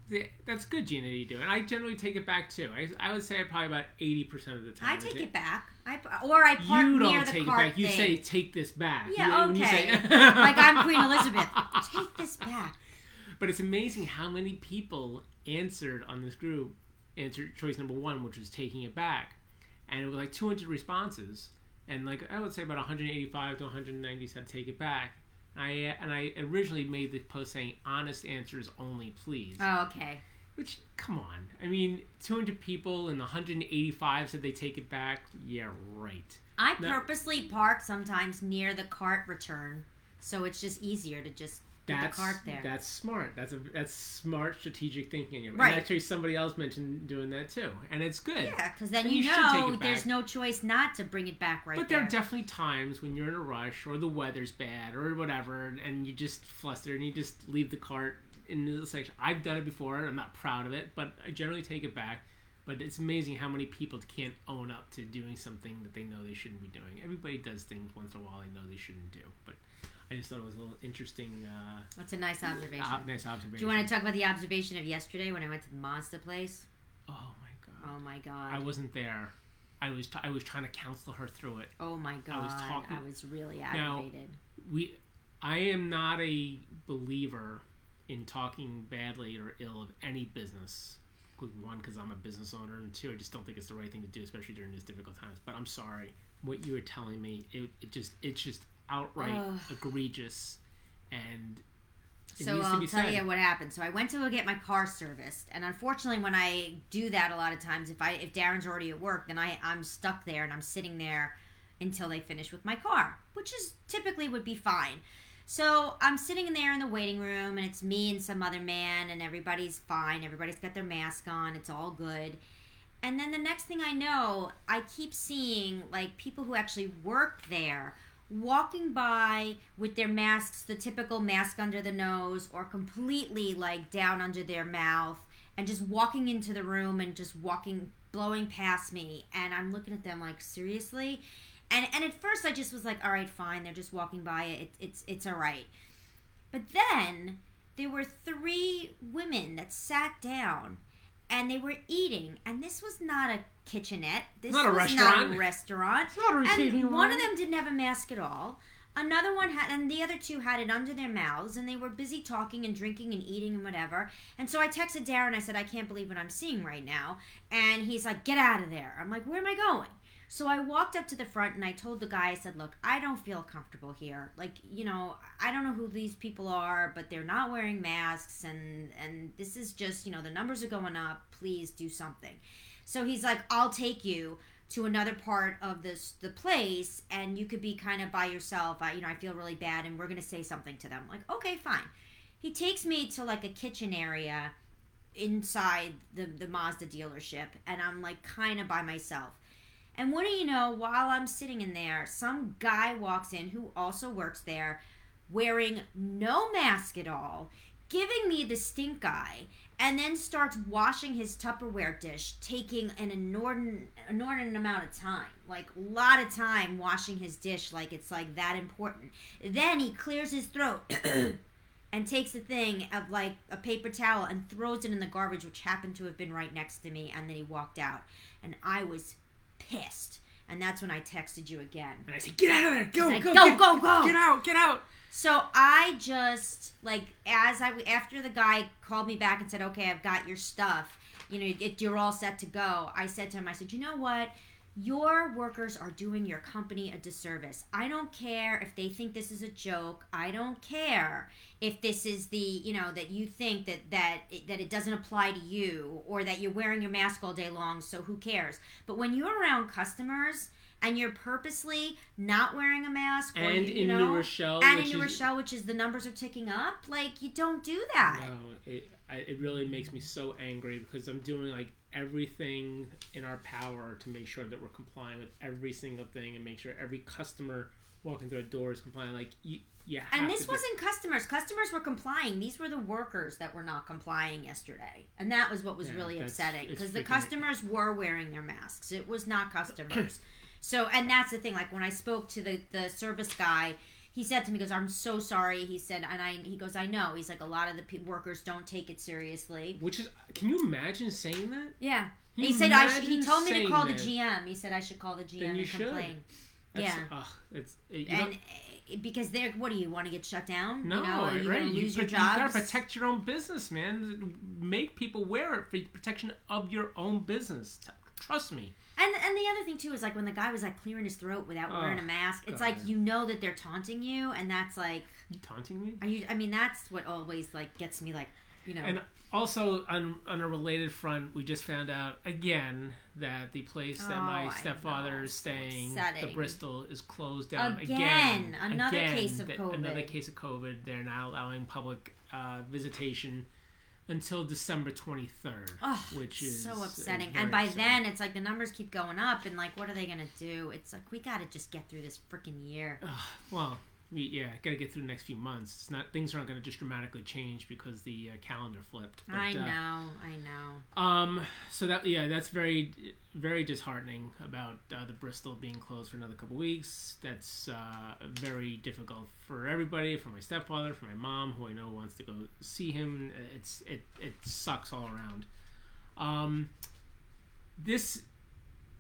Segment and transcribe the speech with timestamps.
[0.47, 3.23] that's good gina you do and i generally take it back too i, I would
[3.25, 5.69] say probably about 80% of the time I take it back.
[5.87, 9.09] I or I park you don't the take it back you say take this back
[9.17, 9.65] Yeah, you okay.
[9.65, 11.47] say- like I'm Queen Elizabeth.
[11.93, 12.77] Take this back.
[13.39, 16.75] But it's amazing how many people answered on this group,
[17.17, 19.37] answered choice number one, which was taking it back.
[19.89, 21.51] And it was like 200 responses.
[21.87, 25.13] And like I would say about 185 to 190 said take it back.
[25.59, 29.57] I and I originally made the post saying honest answers only, please.
[29.61, 30.21] Oh, okay.
[30.55, 35.23] Which come on, I mean 200 people and 185 said they take it back.
[35.47, 36.39] Yeah, right.
[36.59, 36.91] I No.
[36.91, 39.85] purposely park sometimes near the cart return,
[40.21, 42.61] so it's just easier to just That's the cart there.
[42.63, 43.33] that's smart.
[43.37, 45.47] That's a that's smart strategic thinking.
[45.47, 48.45] And actually, somebody else mentioned doing that too, and it's good.
[48.45, 51.67] yeah, because then Then you, you know there's no choice not to bring it back
[51.67, 52.07] right but there there.
[52.07, 56.07] are definitely times when you're in a rush or the weather's bad or whatever, and
[56.07, 58.17] you just fluster and you just leave the cart
[58.49, 59.13] in the section.
[59.21, 59.97] I've done it before.
[59.99, 62.23] and I'm not proud of it, but I generally take it back.
[62.65, 66.17] But it's amazing how many people can't own up to doing something that they know
[66.27, 67.01] they shouldn't be doing.
[67.05, 69.21] Everybody does things once in a while they know they shouldn't do.
[69.45, 69.55] But
[70.11, 72.85] I just thought it was a little interesting, uh, That's a nice observation.
[72.85, 73.59] ob- nice observation.
[73.59, 75.77] Do you want to talk about the observation of yesterday when I went to the
[75.77, 76.65] Mazda place?
[77.09, 77.91] Oh my god!
[77.97, 78.55] Oh my god.
[78.55, 79.33] I wasn't there.
[79.83, 81.69] I was t- I was trying to counsel her through it.
[81.81, 82.37] oh my god.
[82.37, 84.37] I was talking- I was really Now- aggravated.
[84.71, 84.97] we
[85.43, 87.63] I am not a believer
[88.09, 90.99] in talking badly or ill of any business.
[91.61, 93.93] One, because I'm a business owner, and two, I just don't think it's the right
[93.93, 95.39] thing to do, especially during these difficult times.
[95.45, 99.59] But I'm sorry, what you were telling me, it, it just it's just outright Ugh.
[99.71, 100.59] egregious,
[101.13, 101.59] and
[102.39, 103.15] it So needs to I'll be tell said.
[103.15, 103.73] you what happened.
[103.73, 107.31] So I went to go get my car serviced, and unfortunately, when I do that,
[107.33, 110.25] a lot of times, if I if Darren's already at work, then I I'm stuck
[110.25, 111.35] there and I'm sitting there
[111.81, 115.01] until they finish with my car, which is typically would be fine.
[115.49, 118.61] So I'm sitting in there in the waiting room, and it's me and some other
[118.61, 120.25] man, and everybody's fine.
[120.25, 121.55] Everybody's got their mask on.
[121.55, 122.37] It's all good.
[123.03, 127.43] And then the next thing I know, I keep seeing like people who actually work
[127.49, 127.95] there
[128.29, 134.21] walking by with their masks, the typical mask under the nose, or completely like down
[134.21, 135.19] under their mouth,
[135.57, 139.27] and just walking into the room and just walking, blowing past me.
[139.35, 141.21] And I'm looking at them like, seriously?
[141.71, 143.65] And, and at first I just was like, all right, fine.
[143.65, 144.45] They're just walking by.
[144.45, 145.67] It, it's, it's all right.
[146.53, 147.39] But then
[147.77, 150.79] there were three women that sat down
[151.31, 152.39] and they were eating.
[152.47, 154.25] And this was not a kitchenette.
[154.41, 155.29] This Not a was restaurant.
[155.29, 156.09] not a restaurant.
[156.09, 158.61] It's not a receiving And one of them didn't have a mask at all.
[158.99, 161.91] Another one had, and the other two had it under their mouths, and they were
[161.91, 164.11] busy talking and drinking and eating and whatever.
[164.39, 165.35] And so I texted Darren.
[165.35, 167.19] I said, I can't believe what I'm seeing right now.
[167.51, 168.95] And he's like, Get out of there.
[168.99, 169.89] I'm like, Where am I going?
[170.29, 172.77] So I walked up to the front and I told the guy, I said, Look,
[172.83, 174.33] I don't feel comfortable here.
[174.37, 178.45] Like, you know, I don't know who these people are, but they're not wearing masks,
[178.45, 181.23] and and this is just, you know, the numbers are going up.
[181.39, 182.35] Please do something.
[182.85, 187.47] So he's like, I'll take you to another part of this the place and you
[187.47, 190.09] could be kind of by yourself I, you know i feel really bad and we're
[190.09, 191.85] to say something to them like okay fine
[192.43, 194.51] he takes me to like a kitchen area
[195.15, 199.31] inside the the mazda dealership and i'm like kind of by myself
[199.99, 203.71] and what do you know while i'm sitting in there some guy walks in who
[203.77, 204.81] also works there
[205.31, 207.51] wearing no mask at all
[207.89, 209.47] giving me the stink eye
[209.79, 215.67] and then starts washing his Tupperware dish, taking an inordinate, inordinate amount of time, like
[215.77, 219.13] a lot of time washing his dish, like it's like that important.
[219.45, 220.81] Then he clears his throat
[221.93, 225.45] and takes a thing of like a paper towel and throws it in the garbage,
[225.45, 228.01] which happened to have been right next to me, and then he walked out,
[228.43, 229.17] and I was
[229.59, 230.21] pissed.
[230.49, 231.95] And that's when I texted you again.
[232.07, 232.85] And I said, "Get out of there!
[232.85, 234.07] Go, go, go, get, go, go!
[234.07, 234.45] Get out!
[234.45, 239.51] Get out!" So I just like as I after the guy called me back and
[239.51, 240.97] said, "Okay, I've got your stuff.
[241.31, 243.81] You know, it, you're all set to go." I said to him, "I said, you
[243.81, 244.29] know what?
[244.79, 247.65] Your workers are doing your company a disservice.
[247.73, 250.05] I don't care if they think this is a joke.
[250.13, 251.31] I don't care
[251.63, 254.93] if this is the you know that you think that that it, that it doesn't
[254.93, 257.81] apply to you or that you're wearing your mask all day long.
[257.81, 258.61] So who cares?
[258.85, 260.51] But when you're around customers."
[260.83, 264.63] And you're purposely not wearing a mask, or And you, you in know, New Rochelle,
[264.63, 266.75] and which in New is, Rochelle, which is the numbers are ticking up.
[266.87, 268.21] Like you don't do that.
[268.29, 273.25] No, it, I, it really makes me so angry because I'm doing like everything in
[273.25, 276.73] our power to make sure that we're complying with every single thing and make sure
[276.81, 277.71] every customer
[278.05, 279.13] walking through a door is complying.
[279.13, 281.27] Like you, you And this wasn't customers.
[281.27, 282.39] Customers were complying.
[282.39, 285.97] These were the workers that were not complying yesterday, and that was what was Yeah,
[285.97, 288.93] really upsetting because the customers were wearing their masks.
[288.93, 290.21] It was not customers.
[290.61, 291.55] so, and that's the thing.
[291.55, 293.75] Like when I spoke to the the service guy.
[294.17, 296.75] He said to me, "He goes, I'm so sorry." He said, and I, he goes,
[296.75, 300.01] "I know." He's like, "A lot of the pe- workers don't take it seriously." Which
[300.01, 301.69] is, can you imagine saying that?
[301.81, 302.89] Yeah, Can he said I.
[303.01, 303.99] He told me to call that?
[303.99, 304.47] the GM.
[304.47, 305.87] He said I should call the GM Then you and should.
[305.89, 306.25] complain.
[306.73, 307.03] That's, Yeah.
[307.13, 310.89] ugh, it's it, and uh, because they're what do you want to get shut down?
[310.89, 311.59] no, you know, you right?
[311.61, 314.35] gonna You, lose your you gotta protect your own business, man.
[314.61, 317.81] Make people wear it for protection of your own business.
[318.19, 318.75] Trust me.
[318.99, 321.17] And and the other thing too is like when the guy was like clearing his
[321.17, 322.67] throat without wearing Oh, a mask, it's God.
[322.67, 325.95] like you know that they're taunting you, and that's like, You taunting me?
[326.01, 326.25] are you?
[326.31, 328.29] I mean, that's what always like gets me like,
[328.65, 328.83] you know.
[328.83, 329.01] And
[329.33, 334.17] also on on a related front, we just found out again that the place that
[334.17, 336.27] Oh, my stepfather is staying, the.
[336.35, 338.57] Bristol, is closed down Again, again.
[338.63, 339.75] another Again, case of COVID.
[339.75, 340.77] Another case of COVID.
[340.85, 343.45] They're now allowing public uh, visitation
[344.09, 347.29] until December twenty third, Oh, which is so uh, upsetting.
[347.35, 347.85] And by upsetting.
[347.85, 350.71] then, it's like the numbers keep going up, and like, what are they gonna do?
[350.75, 353.01] It's like we gotta just get through this freaking year.
[353.03, 353.09] Ugh,
[353.51, 353.79] well,
[354.13, 355.77] we yeah, gotta get through the next few months.
[355.81, 359.23] It's not things aren't gonna just dramatically change because the uh, calendar flipped.
[359.27, 361.03] But, I uh, know, I know.
[361.03, 361.41] Um.
[361.71, 362.93] So that yeah, that's very
[363.35, 367.17] very disheartening about uh, the Bristol being closed for another couple weeks.
[367.23, 370.17] That's uh, very difficult for everybody.
[370.17, 373.33] For my stepfather, for my mom, who I know wants to go see him.
[373.55, 375.47] It's it it sucks all around.
[376.17, 376.71] Um.
[377.79, 378.23] This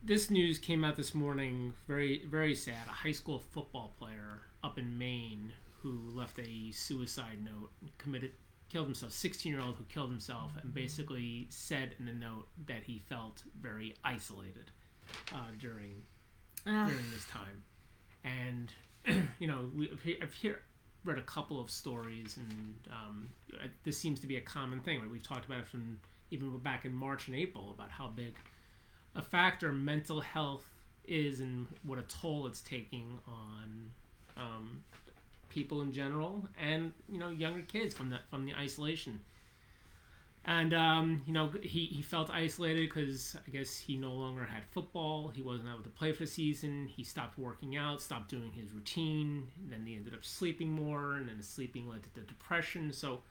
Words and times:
this 0.02 0.30
news 0.30 0.58
came 0.58 0.84
out 0.84 0.96
this 0.96 1.14
morning. 1.14 1.74
Very 1.86 2.24
very 2.26 2.54
sad. 2.54 2.86
A 2.88 2.92
high 2.92 3.12
school 3.12 3.38
football 3.38 3.94
player 3.98 4.42
up 4.66 4.78
in 4.78 4.98
Maine 4.98 5.52
who 5.80 6.10
left 6.12 6.38
a 6.40 6.72
suicide 6.72 7.38
note 7.44 7.70
committed 7.98 8.32
killed 8.68 8.86
himself 8.86 9.12
16 9.12 9.52
year 9.52 9.62
old 9.62 9.76
who 9.76 9.84
killed 9.84 10.10
himself 10.10 10.50
and 10.60 10.74
basically 10.74 11.46
said 11.50 11.94
in 12.00 12.06
the 12.06 12.12
note 12.12 12.48
that 12.66 12.82
he 12.84 13.00
felt 13.08 13.44
very 13.60 13.94
isolated 14.04 14.72
uh, 15.32 15.38
during 15.60 16.02
Ugh. 16.66 16.88
during 16.88 17.04
this 17.12 17.24
time 17.26 17.62
and 18.24 18.72
you 19.38 19.46
know 19.46 19.70
we, 19.74 19.88
I've 20.20 20.32
he- 20.32 20.48
here 20.48 20.62
read 21.04 21.18
a 21.18 21.22
couple 21.22 21.60
of 21.60 21.70
stories 21.70 22.36
and 22.36 22.74
um, 22.90 23.28
uh, 23.54 23.68
this 23.84 23.96
seems 23.96 24.18
to 24.18 24.26
be 24.26 24.36
a 24.36 24.40
common 24.40 24.80
thing 24.80 25.00
right? 25.00 25.08
we've 25.08 25.22
talked 25.22 25.46
about 25.46 25.60
it 25.60 25.68
from 25.68 26.00
even 26.32 26.58
back 26.58 26.84
in 26.84 26.92
March 26.92 27.28
and 27.28 27.36
April 27.36 27.70
about 27.72 27.90
how 27.90 28.08
big 28.08 28.34
a 29.14 29.22
factor 29.22 29.70
mental 29.70 30.20
health 30.20 30.68
is 31.06 31.38
and 31.38 31.68
what 31.84 32.00
a 32.00 32.02
toll 32.02 32.48
it's 32.48 32.60
taking 32.62 33.20
on 33.28 33.92
um, 34.36 34.82
people 35.48 35.82
in 35.82 35.92
general 35.92 36.46
and 36.60 36.92
you 37.08 37.18
know 37.18 37.30
younger 37.30 37.62
kids 37.62 37.94
from 37.94 38.10
the 38.10 38.18
from 38.30 38.44
the 38.44 38.54
isolation 38.54 39.20
And 40.44 40.72
um, 40.74 41.22
you 41.26 41.32
know, 41.32 41.50
he, 41.60 41.86
he 41.86 42.02
felt 42.02 42.30
isolated 42.30 42.88
because 42.88 43.36
I 43.46 43.50
guess 43.50 43.76
he 43.76 43.96
no 43.96 44.12
longer 44.12 44.44
had 44.44 44.62
football. 44.70 45.28
He 45.34 45.42
wasn't 45.42 45.68
able 45.70 45.82
to 45.82 45.88
play 45.90 46.12
for 46.12 46.20
the 46.24 46.30
season. 46.30 46.86
He 46.86 47.02
stopped 47.02 47.36
working 47.36 47.76
out, 47.76 48.00
stopped 48.00 48.28
doing 48.30 48.52
his 48.52 48.72
routine. 48.72 49.48
Then 49.68 49.84
he 49.84 49.96
ended 49.96 50.14
up 50.14 50.24
sleeping 50.24 50.70
more, 50.70 51.14
and 51.14 51.28
then 51.28 51.36
the 51.38 51.42
sleeping 51.42 51.88
led 51.88 52.04
to 52.04 52.14
the 52.14 52.20
depression. 52.20 52.92
So, 52.92 53.22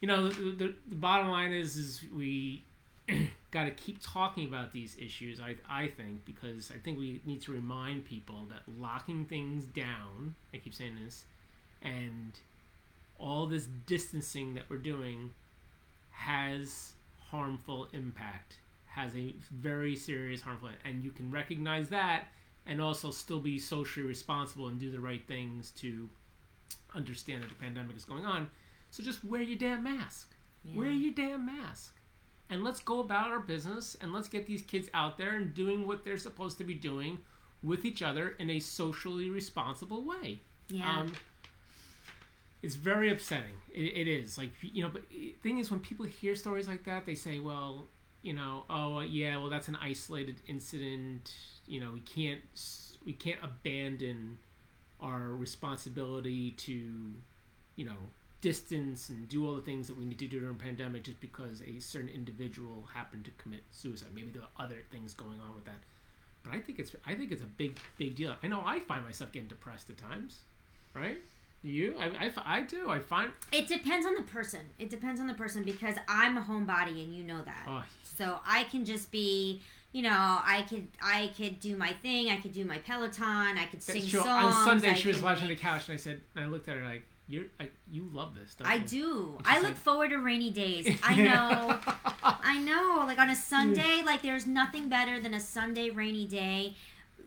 you 0.00 0.08
know, 0.08 0.28
the, 0.28 0.50
the, 0.50 0.74
the 0.88 0.94
bottom 0.96 1.28
line 1.28 1.52
is 1.52 1.76
is 1.76 2.02
we 2.14 2.64
got 3.50 3.64
to 3.64 3.70
keep 3.70 3.98
talking 4.02 4.46
about 4.46 4.72
these 4.72 4.96
issues. 4.98 5.40
I 5.40 5.56
I 5.68 5.88
think 5.88 6.24
because 6.24 6.70
I 6.74 6.78
think 6.78 6.98
we 6.98 7.20
need 7.24 7.42
to 7.42 7.52
remind 7.52 8.04
people 8.04 8.46
that 8.50 8.62
locking 8.78 9.24
things 9.24 9.64
down. 9.64 10.34
I 10.54 10.58
keep 10.58 10.74
saying 10.74 10.96
this, 11.04 11.24
and 11.82 12.32
all 13.18 13.46
this 13.46 13.66
distancing 13.86 14.54
that 14.54 14.64
we're 14.68 14.78
doing 14.78 15.30
has 16.10 16.92
harmful 17.30 17.88
impact 17.92 18.56
has 18.86 19.14
a 19.14 19.34
very 19.52 19.94
serious 19.94 20.40
harmful 20.40 20.68
and 20.84 21.04
you 21.04 21.10
can 21.12 21.30
recognize 21.30 21.88
that 21.88 22.24
and 22.66 22.80
also 22.80 23.10
still 23.10 23.38
be 23.38 23.58
socially 23.58 24.04
responsible 24.04 24.66
and 24.68 24.80
do 24.80 24.90
the 24.90 24.98
right 24.98 25.22
things 25.28 25.70
to 25.70 26.08
understand 26.94 27.42
that 27.42 27.48
the 27.48 27.54
pandemic 27.54 27.96
is 27.96 28.04
going 28.04 28.24
on 28.26 28.50
so 28.90 29.02
just 29.02 29.24
wear 29.24 29.42
your 29.42 29.56
damn 29.58 29.82
mask 29.84 30.34
Yeah. 30.64 30.78
wear 30.78 30.90
your 30.90 31.12
damn 31.12 31.46
mask 31.46 31.94
and 32.50 32.62
let's 32.64 32.80
go 32.80 33.00
about 33.00 33.30
our 33.30 33.40
business 33.40 33.96
and 34.00 34.12
let's 34.12 34.28
get 34.28 34.46
these 34.46 34.62
kids 34.62 34.88
out 34.92 35.16
there 35.16 35.36
and 35.36 35.54
doing 35.54 35.86
what 35.86 36.04
they're 36.04 36.18
supposed 36.18 36.58
to 36.58 36.64
be 36.64 36.74
doing 36.74 37.18
with 37.62 37.84
each 37.84 38.02
other 38.02 38.30
in 38.38 38.50
a 38.50 38.58
socially 38.60 39.30
responsible 39.30 40.02
way 40.04 40.40
Yeah. 40.68 41.00
um, 41.00 41.12
it's 42.62 42.74
very 42.74 43.10
upsetting. 43.10 43.54
It, 43.72 43.96
it 43.96 44.08
is 44.08 44.36
like 44.36 44.50
you 44.60 44.82
know, 44.82 44.90
but 44.90 45.08
the 45.08 45.34
thing 45.42 45.58
is, 45.58 45.70
when 45.70 45.80
people 45.80 46.04
hear 46.04 46.36
stories 46.36 46.68
like 46.68 46.84
that, 46.84 47.06
they 47.06 47.14
say, 47.14 47.38
"Well, 47.38 47.86
you 48.22 48.34
know, 48.34 48.64
oh 48.68 49.00
yeah, 49.00 49.38
well 49.38 49.48
that's 49.48 49.68
an 49.68 49.78
isolated 49.80 50.36
incident. 50.46 51.32
You 51.66 51.80
know, 51.80 51.92
we 51.92 52.00
can't 52.00 52.40
we 53.04 53.14
can't 53.14 53.38
abandon 53.42 54.38
our 55.00 55.28
responsibility 55.28 56.50
to, 56.50 56.72
you 57.76 57.84
know, 57.86 57.96
distance 58.40 59.08
and 59.08 59.28
do 59.28 59.46
all 59.46 59.54
the 59.54 59.62
things 59.62 59.86
that 59.86 59.96
we 59.98 60.04
need 60.04 60.18
to 60.18 60.26
do 60.26 60.40
during 60.40 60.54
a 60.54 60.58
pandemic 60.58 61.04
just 61.04 61.20
because 61.20 61.62
a 61.62 61.78
certain 61.80 62.08
individual 62.08 62.88
happened 62.94 63.24
to 63.26 63.30
commit 63.42 63.62
suicide. 63.70 64.08
Maybe 64.14 64.30
there 64.30 64.42
are 64.42 64.64
other 64.64 64.82
things 64.90 65.14
going 65.14 65.40
on 65.40 65.54
with 65.54 65.64
that." 65.66 65.80
But 66.42 66.54
I 66.54 66.58
think 66.58 66.78
it's 66.78 66.94
I 67.06 67.14
think 67.14 67.32
it's 67.32 67.42
a 67.42 67.46
big 67.46 67.78
big 67.98 68.16
deal. 68.16 68.34
I 68.42 68.48
know 68.48 68.62
I 68.64 68.80
find 68.80 69.04
myself 69.04 69.32
getting 69.32 69.48
depressed 69.48 69.90
at 69.90 69.98
times, 69.98 70.38
right? 70.94 71.18
You, 71.62 71.94
I, 72.00 72.06
I, 72.26 72.32
I 72.46 72.60
do. 72.62 72.88
I 72.88 73.00
find 73.00 73.30
It 73.52 73.68
depends 73.68 74.06
on 74.06 74.14
the 74.14 74.22
person. 74.22 74.60
It 74.78 74.88
depends 74.88 75.20
on 75.20 75.26
the 75.26 75.34
person 75.34 75.62
because 75.62 75.94
I'm 76.08 76.38
a 76.38 76.40
homebody 76.40 77.04
and 77.04 77.14
you 77.14 77.22
know 77.22 77.42
that. 77.44 77.66
oh, 77.68 77.84
So 78.02 78.38
I 78.46 78.64
can 78.64 78.86
just 78.86 79.10
be, 79.10 79.60
you 79.92 80.00
know, 80.00 80.08
I 80.10 80.64
could 80.70 80.88
I 81.02 81.30
could 81.36 81.60
do 81.60 81.76
my 81.76 81.92
thing. 82.02 82.30
I 82.30 82.36
could 82.38 82.54
do 82.54 82.64
my 82.64 82.78
Peloton. 82.78 83.58
I 83.58 83.66
could 83.70 83.82
sing 83.82 84.00
songs. 84.00 84.26
on 84.26 84.64
Sunday 84.64 84.90
I 84.92 84.94
she 84.94 85.08
was 85.08 85.20
watching 85.20 85.48
the 85.48 85.56
couch 85.56 85.88
and 85.88 85.94
I 85.94 85.98
said, 85.98 86.22
and 86.34 86.46
I 86.46 86.48
looked 86.48 86.66
at 86.66 86.78
her 86.78 86.84
like, 86.84 87.02
"You're, 87.30 87.46
I, 87.58 87.70
you 87.90 88.08
love 88.12 88.34
this." 88.34 88.54
Don't 88.56 88.68
I 88.68 88.74
you? 88.74 88.80
do. 88.84 89.38
I 89.44 89.58
look 89.60 89.68
said- 89.68 89.78
forward 89.78 90.10
to 90.10 90.18
rainy 90.18 90.50
days. 90.50 90.98
I 91.02 91.14
know. 91.14 91.78
I 92.22 92.58
know. 92.58 93.04
Like 93.06 93.18
on 93.18 93.30
a 93.30 93.36
Sunday, 93.36 94.02
like 94.04 94.20
there's 94.22 94.46
nothing 94.46 94.88
better 94.88 95.20
than 95.20 95.32
a 95.34 95.40
Sunday 95.40 95.90
rainy 95.90 96.26
day 96.26 96.76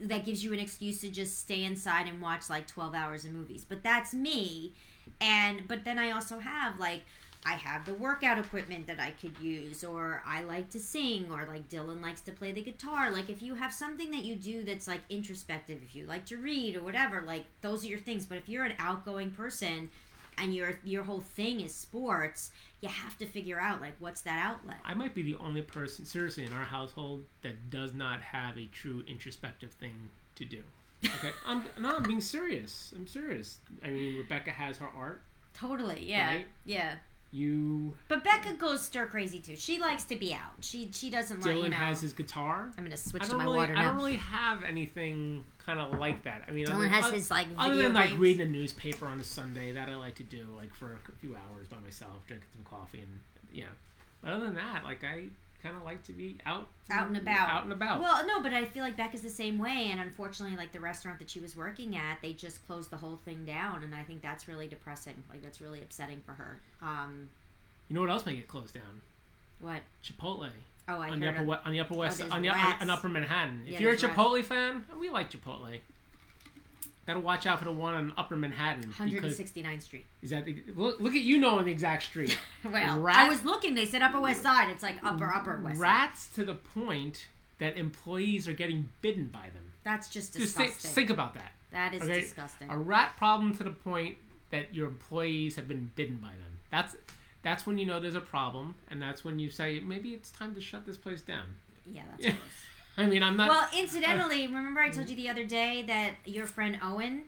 that 0.01 0.25
gives 0.25 0.43
you 0.43 0.51
an 0.53 0.59
excuse 0.59 0.99
to 1.01 1.09
just 1.09 1.39
stay 1.39 1.63
inside 1.63 2.07
and 2.07 2.21
watch 2.21 2.49
like 2.49 2.67
12 2.67 2.93
hours 2.93 3.23
of 3.25 3.31
movies. 3.31 3.65
But 3.67 3.81
that's 3.83 4.13
me. 4.13 4.73
And 5.21 5.67
but 5.67 5.85
then 5.85 5.97
I 5.97 6.11
also 6.11 6.39
have 6.39 6.79
like 6.79 7.03
I 7.45 7.53
have 7.56 7.86
the 7.86 7.93
workout 7.93 8.38
equipment 8.39 8.88
that 8.88 8.99
I 9.01 9.12
could 9.12 9.38
use 9.39 9.84
or 9.84 10.23
I 10.25 10.43
like 10.43 10.69
to 10.71 10.79
sing 10.79 11.27
or 11.29 11.45
like 11.45 11.67
Dylan 11.69 12.01
likes 12.01 12.21
to 12.21 12.32
play 12.32 12.53
the 12.53 12.62
guitar. 12.62 13.12
Like 13.12 13.29
if 13.29 13.41
you 13.41 13.56
have 13.56 13.73
something 13.73 14.12
that 14.12 14.23
you 14.23 14.36
do 14.36 14.63
that's 14.63 14.88
like 14.88 15.01
introspective, 15.10 15.79
if 15.84 15.93
you 15.95 16.06
like 16.06 16.25
to 16.27 16.38
read 16.38 16.77
or 16.77 16.84
whatever, 16.84 17.21
like 17.25 17.43
those 17.62 17.84
are 17.84 17.88
your 17.88 17.99
things. 17.99 18.25
But 18.25 18.38
if 18.38 18.47
you're 18.47 18.63
an 18.63 18.75
outgoing 18.79 19.32
person 19.32 19.89
and 20.38 20.56
your 20.56 20.79
your 20.86 21.03
whole 21.03 21.19
thing 21.36 21.60
is 21.60 21.75
sports, 21.75 22.51
you 22.82 22.88
have 22.89 23.17
to 23.17 23.25
figure 23.25 23.60
out 23.60 23.82
like 23.82 23.93
what's 23.99 24.21
that 24.21 24.39
outlet. 24.41 24.77
I 24.86 24.93
might 24.93 25.13
be 25.13 25.21
the 25.21 25.36
only 25.36 25.62
person, 25.63 26.06
seriously, 26.06 26.45
in 26.45 26.53
our 26.53 26.63
household 26.63 27.25
that 27.41 27.69
does 27.69 27.93
not 27.93 28.21
have 28.21 28.58
a 28.58 28.67
true 28.67 29.03
introspective 29.06 29.71
thing 29.71 29.93
to 30.36 30.45
do. 30.45 30.63
Okay, 31.06 31.32
I'm 31.45 31.65
no, 31.77 31.97
I'm 31.97 32.03
being 32.03 32.21
serious. 32.21 32.93
I'm 32.95 33.06
serious. 33.06 33.58
I 33.84 33.89
mean, 33.89 34.15
Rebecca 34.17 34.51
has 34.51 34.77
her 34.77 34.89
art. 34.97 35.21
Totally, 35.53 36.03
yeah, 36.06 36.27
Right? 36.36 36.47
yeah. 36.65 36.95
You, 37.33 37.95
But 38.09 38.23
Becca 38.23 38.53
goes 38.53 38.81
stir 38.83 39.07
crazy 39.07 39.39
too. 39.39 39.55
She 39.55 39.79
likes 39.79 40.03
to 40.03 40.15
be 40.15 40.35
out. 40.35 40.53
She 40.61 40.91
she 40.93 41.09
doesn't 41.09 41.41
like 41.43 41.55
Dylan 41.55 41.71
has 41.71 41.99
his 41.99 42.13
guitar. 42.13 42.71
I'm 42.77 42.83
gonna 42.83 42.95
switch 42.95 43.27
to 43.27 43.35
my 43.35 43.45
really, 43.45 43.57
water 43.57 43.73
I 43.75 43.81
don't 43.81 43.95
really 43.95 44.17
have 44.17 44.63
anything 44.63 45.43
kind 45.65 45.79
of 45.79 45.97
like 45.97 46.21
that. 46.25 46.43
I 46.47 46.51
mean, 46.51 46.67
Dylan 46.67 46.75
other, 46.75 46.87
has 46.89 47.05
other- 47.05 47.15
his 47.15 47.31
like 47.31 47.47
other 47.57 47.75
than 47.75 47.93
like 47.93 48.11
reading 48.19 48.45
a 48.47 48.49
newspaper 48.49 49.07
on 49.07 49.19
a 49.19 49.23
Sunday, 49.23 49.71
that 49.71 49.89
I 49.89 49.95
like 49.95 50.13
to 50.15 50.23
do, 50.23 50.45
like 50.55 50.75
for 50.75 50.93
a 50.93 51.11
few 51.19 51.35
hours 51.35 51.67
by 51.67 51.77
myself, 51.79 52.23
drinking 52.27 52.49
some 52.53 52.63
coffee, 52.65 52.99
and 52.99 53.19
yeah. 53.51 53.65
But 54.21 54.33
other 54.33 54.45
than 54.45 54.55
that, 54.55 54.83
like 54.83 55.03
I 55.03 55.25
kind 55.63 55.76
of 55.78 55.84
like 55.84 56.04
to 56.04 56.12
be 56.12 56.38
out, 56.45 56.67
Out 56.91 57.08
and 57.08 57.15
about. 57.17 57.49
out 57.49 57.63
and 57.63 57.71
about. 57.71 58.02
Well, 58.02 58.28
no, 58.28 58.41
but 58.41 58.54
I 58.54 58.65
feel 58.65 58.84
like 58.84 58.97
Becca's 58.97 59.21
the 59.21 59.30
same 59.30 59.58
way, 59.58 59.89
and 59.91 59.99
unfortunately, 60.02 60.58
like 60.58 60.71
the 60.73 60.80
restaurant 60.82 61.17
that 61.19 61.30
she 61.30 61.39
was 61.39 61.56
working 61.56 61.95
at, 61.95 62.17
they 62.21 62.34
just 62.34 62.65
closed 62.67 62.89
the 62.89 62.97
whole 62.97 63.19
thing 63.26 63.45
down, 63.45 63.84
and 63.84 63.95
I 63.95 64.04
think 64.04 64.21
that's 64.21 64.47
really 64.47 64.67
depressing. 64.67 65.15
Like 65.30 65.41
that's 65.41 65.62
really 65.62 65.82
upsetting 65.82 66.21
for 66.26 66.34
her. 66.34 66.60
Um, 66.82 67.30
you 67.89 67.95
know 67.95 68.02
what 68.02 68.10
else 68.10 68.26
might 68.26 68.36
get 68.36 68.47
closed 68.47 68.73
down? 68.73 69.02
what? 69.60 69.82
Chipotle 70.04 70.49
Oh, 70.89 70.99
I 70.99 71.10
on 71.10 71.21
the 71.21 71.30
upper 71.30 71.43
of- 71.43 71.60
on 71.65 71.71
the 71.71 71.80
upper 71.80 71.93
west 71.93 72.17
there's 72.17 72.30
on 72.32 72.41
the 72.41 72.49
on, 72.49 72.56
rats. 72.56 72.82
on 72.82 72.89
upper 72.89 73.08
Manhattan. 73.08 73.62
Yeah, 73.65 73.76
if 73.76 73.80
you're 73.82 73.91
a 73.91 73.97
there's 73.97 74.04
rats. 74.04 74.17
Chipotle 74.19 74.43
fan, 74.43 74.84
we 74.99 75.10
like 75.10 75.32
Chipotle. 75.32 75.80
Gotta 77.05 77.19
watch 77.19 77.45
out 77.45 77.59
for 77.59 77.65
the 77.65 77.71
one 77.71 77.93
on 77.95 78.13
Upper 78.17 78.35
Manhattan 78.37 78.93
because 78.97 79.37
169th 79.37 79.81
Street. 79.83 80.05
is 80.21 80.29
that 80.29 80.45
the, 80.45 80.63
look, 80.75 81.01
look 81.01 81.13
at 81.15 81.21
you 81.21 81.37
knowing 81.37 81.65
the 81.65 81.71
exact 81.71 82.03
street. 82.03 82.37
Well, 82.63 82.99
Rat- 82.99 83.15
I 83.17 83.27
was 83.29 83.43
looking. 83.43 83.75
They 83.75 83.85
said 83.85 84.01
Upper 84.01 84.21
West 84.21 84.41
Side. 84.41 84.69
It's 84.69 84.81
like 84.83 84.95
Upper 85.03 85.25
Upper 85.33 85.59
West 85.61 85.75
Side. 85.75 85.81
Rats 85.81 86.27
to 86.35 86.45
the 86.45 86.55
point 86.55 87.27
that 87.59 87.77
employees 87.77 88.47
are 88.47 88.53
getting 88.53 88.89
bitten 89.01 89.25
by 89.27 89.49
them. 89.53 89.63
That's 89.83 90.07
just 90.07 90.31
Just 90.33 90.55
disgusting. 90.57 90.67
think, 90.79 90.95
think 90.95 91.09
about 91.09 91.33
that. 91.33 91.51
that 91.71 91.93
is 91.93 92.03
okay? 92.03 92.21
disgusting. 92.21 92.69
A 92.69 92.77
rat 92.77 93.17
problem 93.17 93.53
to 93.57 93.63
the 93.65 93.71
point 93.71 94.15
that 94.51 94.73
your 94.73 94.87
employees 94.87 95.57
have 95.57 95.67
been 95.67 95.91
bitten 95.95 96.15
by 96.17 96.29
them. 96.29 96.59
That's 96.71 96.95
that's 97.41 97.65
when 97.67 97.77
you 97.77 97.85
know 97.85 97.99
there's 97.99 98.15
a 98.15 98.21
problem, 98.21 98.75
and 98.89 99.01
that's 99.01 99.25
when 99.25 99.39
you 99.39 99.49
say 99.49 99.81
maybe 99.81 100.11
it's 100.13 100.31
time 100.31 100.55
to 100.55 100.61
shut 100.61 100.85
this 100.85 100.95
place 100.95 101.21
down. 101.21 101.47
Yeah, 101.85 102.03
that's 102.11 102.23
Yeah. 102.23 102.29
gross. 102.31 102.41
I 102.97 103.06
mean, 103.08 103.23
I'm 103.23 103.36
not. 103.38 103.49
Well, 103.49 103.67
incidentally, 103.77 104.45
remember 104.47 104.79
I 104.79 104.89
told 104.89 105.10
you 105.10 105.15
the 105.15 105.29
other 105.29 105.45
day 105.45 105.84
that 105.88 106.12
your 106.25 106.45
friend 106.45 106.77
Owen, 106.84 107.23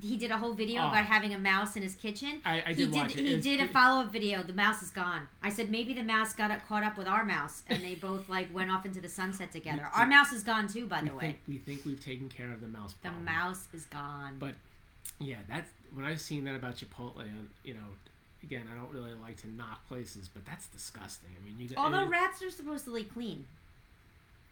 he 0.00 0.16
did 0.16 0.32
a 0.32 0.36
whole 0.38 0.54
video 0.54 0.82
Oh. 0.82 0.88
about 0.88 1.04
having 1.06 1.34
a 1.34 1.38
mouse 1.38 1.76
in 1.76 1.82
his 1.84 1.94
kitchen. 1.94 2.40
I, 2.44 2.62
I 2.66 2.68
he 2.70 2.74
did 2.74 2.90
did. 2.90 2.94
watch 2.94 3.12
it. 3.12 3.18
He 3.20 3.26
It's- 3.28 3.44
did 3.44 3.60
a 3.60 3.68
follow 3.68 4.02
up 4.02 4.12
video. 4.12 4.42
The 4.42 4.52
mouse 4.52 4.82
is 4.82 4.90
gone. 4.90 5.28
I 5.42 5.50
said 5.50 5.70
maybe 5.70 5.94
the 5.94 6.02
mouse 6.02 6.34
got 6.34 6.50
up, 6.50 6.66
caught 6.66 6.82
up 6.82 6.98
with 6.98 7.06
our 7.06 7.24
mouse, 7.24 7.62
and 7.68 7.82
they 7.82 7.94
both 7.94 8.28
like 8.28 8.52
went 8.52 8.70
off 8.72 8.84
into 8.84 9.00
the 9.00 9.08
sunset 9.08 9.52
together. 9.52 9.88
Our 9.94 10.06
mouse 10.06 10.32
is 10.32 10.42
gone 10.42 10.66
too, 10.66 10.86
by 10.86 11.02
the 11.02 11.14
way. 11.14 11.20
think, 11.20 11.38
we 11.46 11.58
think 11.58 11.84
we've 11.84 12.04
taken 12.04 12.28
care 12.28 12.50
of 12.52 12.60
the 12.60 12.66
mouse 12.68 12.94
The 13.02 13.12
mouse 13.12 13.68
is 13.72 13.84
gone. 13.84 14.36
But 14.40 14.54
yeah, 15.20 15.36
that's 15.48 15.70
when 15.94 16.04
I've 16.04 16.20
seen 16.20 16.42
that 16.44 16.56
about 16.56 16.74
Chipotle. 16.76 17.20
uh, 17.20 17.24
You 17.62 17.74
know, 17.74 17.86
again, 18.42 18.64
I 18.72 18.74
don't 18.74 18.90
really 18.92 19.14
like 19.22 19.36
to 19.42 19.48
knock 19.48 19.86
places, 19.86 20.28
but 20.28 20.44
that's 20.44 20.66
disgusting. 20.66 21.30
I 21.40 21.44
mean, 21.44 21.54
you. 21.60 21.68
I 21.76 21.84
Although 21.84 22.00
mean, 22.00 22.10
rats 22.10 22.42
are 22.42 22.50
supposedly 22.50 23.04
clean, 23.04 23.46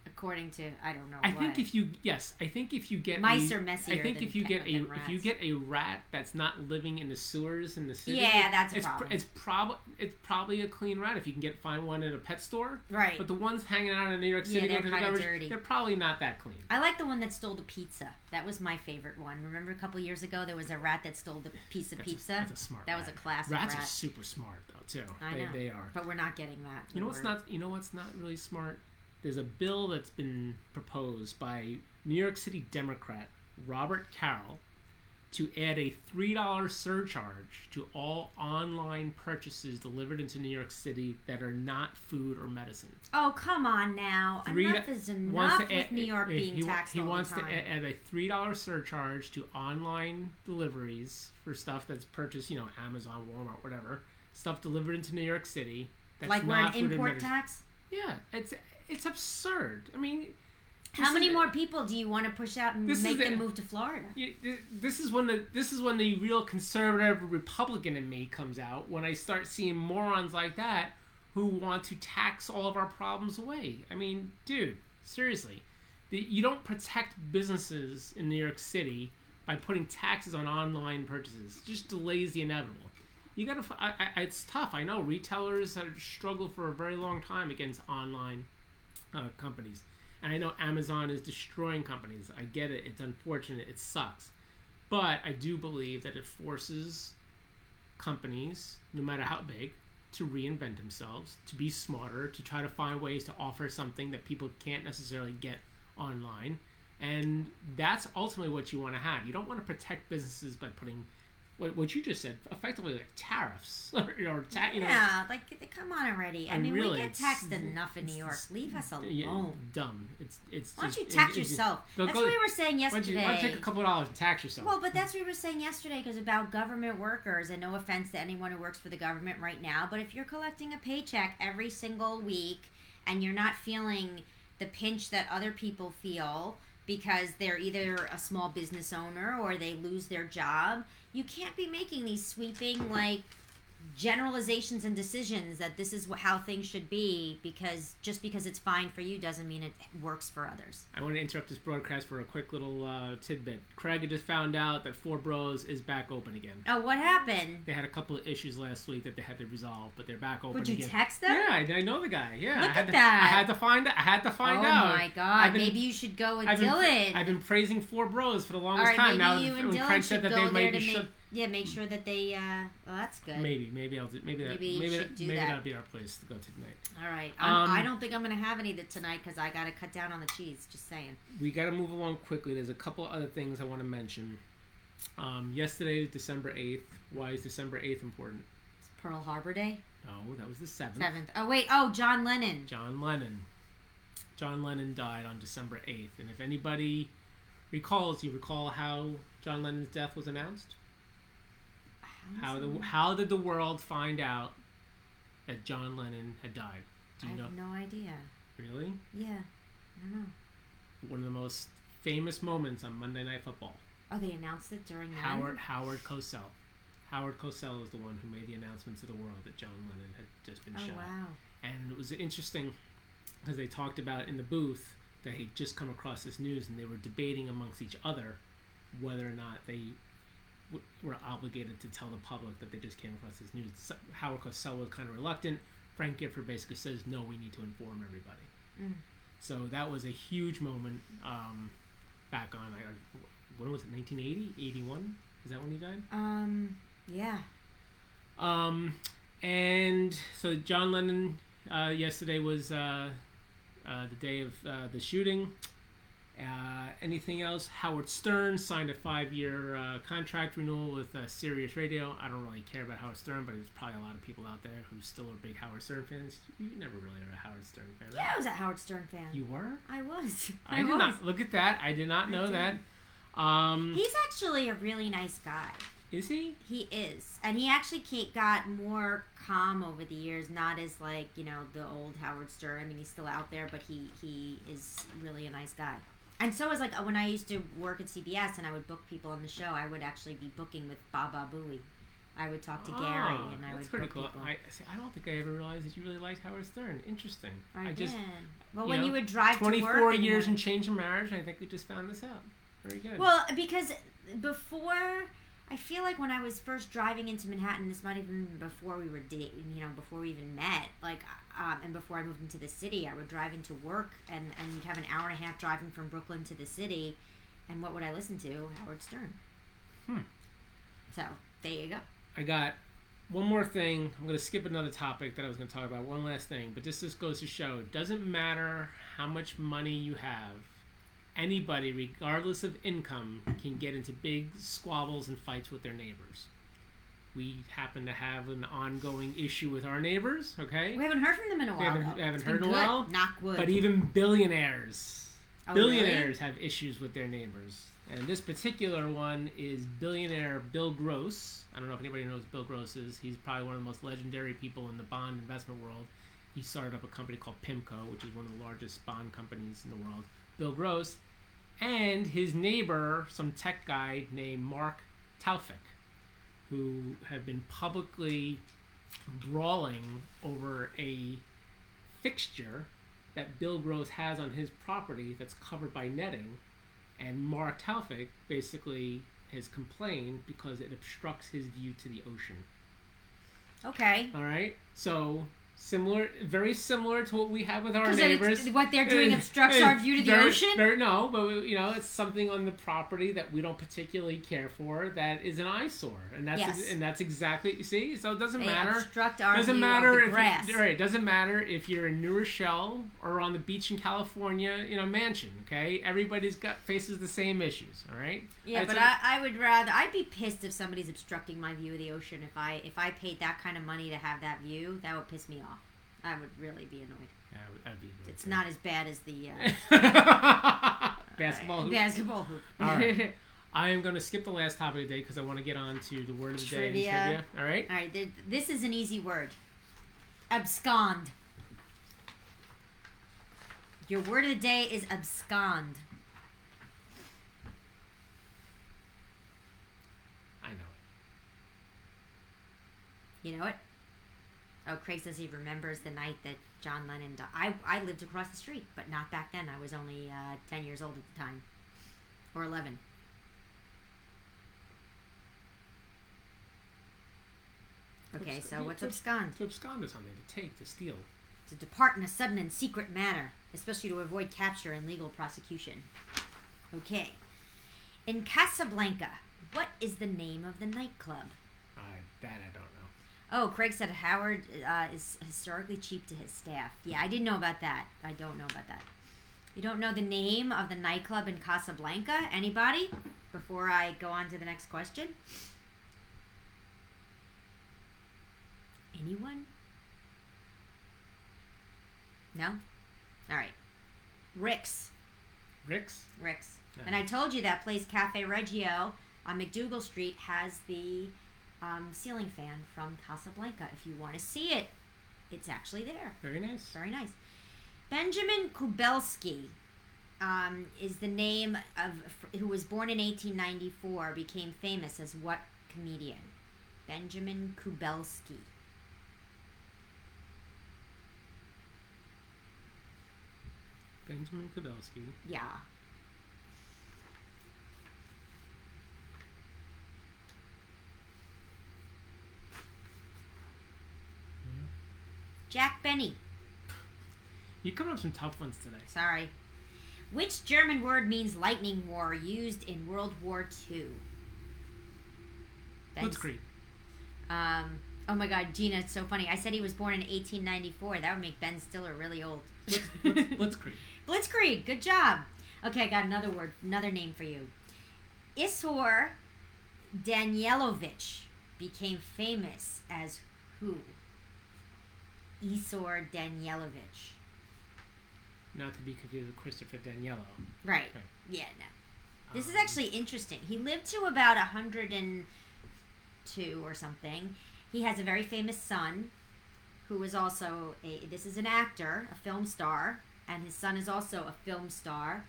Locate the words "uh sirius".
261.14-261.76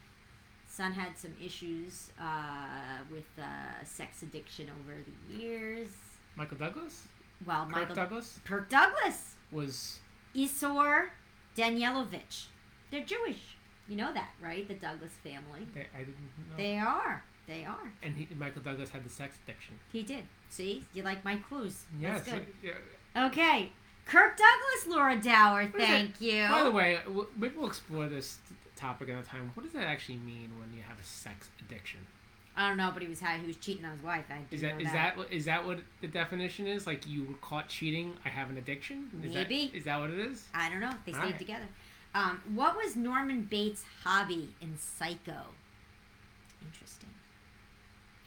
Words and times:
Son 0.68 0.94
had 0.94 1.18
some 1.18 1.34
issues 1.42 2.10
uh, 2.20 3.04
with 3.12 3.28
uh, 3.38 3.84
sex 3.86 4.24
addiction 4.24 4.70
over 4.80 4.96
the 5.06 5.12
years. 5.38 5.90
Michael 6.36 6.58
Douglas? 6.58 7.08
Well, 7.46 7.66
Kirk 7.66 7.72
Michael 7.76 7.96
Douglas 7.96 8.40
Kirk 8.46 8.70
Douglas, 8.70 9.36
was 9.52 10.00
Issur 10.36 11.10
Danielovitch. 11.58 12.46
They're 12.92 13.04
Jewish. 13.06 13.56
You 13.88 13.98
know 13.98 14.14
that, 14.14 14.30
right? 14.42 14.68
The 14.68 14.76
Douglas 14.76 15.12
family. 15.24 15.68
they, 15.74 15.88
I 15.94 16.00
didn't 16.00 16.16
know. 16.18 16.56
They 16.58 16.78
are. 16.78 17.24
They 17.48 17.66
are. 17.66 17.92
and 18.02 18.16
he, 18.16 18.28
Michael 18.38 18.62
Douglas 18.62 18.90
had 18.90 19.04
the 19.04 19.10
sex 19.10 19.36
addiction. 19.44 19.76
He 19.92 20.02
did. 20.04 20.24
See, 20.50 20.86
you 20.94 21.04
like 21.04 21.26
my 21.26 21.36
clues. 21.36 21.84
Yes. 22.00 22.24
That's 22.26 22.30
good. 22.38 22.48
yeah. 22.64 23.26
Okay, 23.28 23.72
Kirk 24.06 24.38
Douglas, 24.38 24.88
Laura 24.88 25.20
Dower. 25.20 25.64
What 25.66 25.82
Thank 25.82 26.22
you. 26.22 26.48
By 26.50 26.64
the 26.64 26.72
way, 26.72 27.00
w- 27.06 27.28
maybe 27.38 27.56
we'll 27.58 27.68
explore 27.68 28.08
this 28.08 28.38
topic 28.78 29.10
another 29.10 29.26
time. 29.28 29.52
What 29.56 29.64
does 29.64 29.74
that 29.74 29.84
actually 29.86 30.18
mean 30.20 30.52
when 30.58 30.76
you 30.76 30.84
have 30.88 30.98
a 30.98 31.04
sex 31.04 31.50
addiction? 31.60 32.00
I 32.56 32.68
don't 32.68 32.78
know, 32.78 32.92
but 32.94 33.02
he 33.02 33.08
was 33.08 33.20
had 33.20 33.40
he 33.42 33.48
was 33.48 33.56
cheating 33.58 33.84
on 33.84 33.92
his 33.94 34.04
wife. 34.04 34.26
I 34.30 34.38
Is 34.54 34.62
know 34.62 34.70
that 34.70 34.82
is 34.82 34.92
that 34.92 35.18
what- 35.18 35.32
is 35.34 35.46
that 35.46 35.66
what 35.66 35.80
the 36.02 36.08
definition 36.08 36.68
is? 36.68 36.86
Like 36.86 37.08
you 37.08 37.24
were 37.26 37.34
caught 37.36 37.68
cheating? 37.68 38.16
I 38.26 38.30
have 38.30 38.50
an 38.52 38.58
addiction. 38.58 39.10
Is 39.24 39.34
Maybe. 39.34 39.68
That, 39.68 39.78
is 39.78 39.84
that 39.86 40.00
what 40.00 40.12
it 40.12 40.20
is? 40.20 40.48
I 40.54 40.70
don't 40.70 40.80
know. 40.80 40.92
They 41.06 41.14
stayed 41.14 41.22
Alright. 41.22 41.40
together. 41.40 41.68
Um, 42.14 42.42
what 42.54 42.76
was 42.76 42.96
Norman 42.96 43.42
Bates' 43.44 43.84
hobby 44.04 44.50
in 44.62 44.78
Psycho? 44.78 45.48
Interesting 46.64 47.10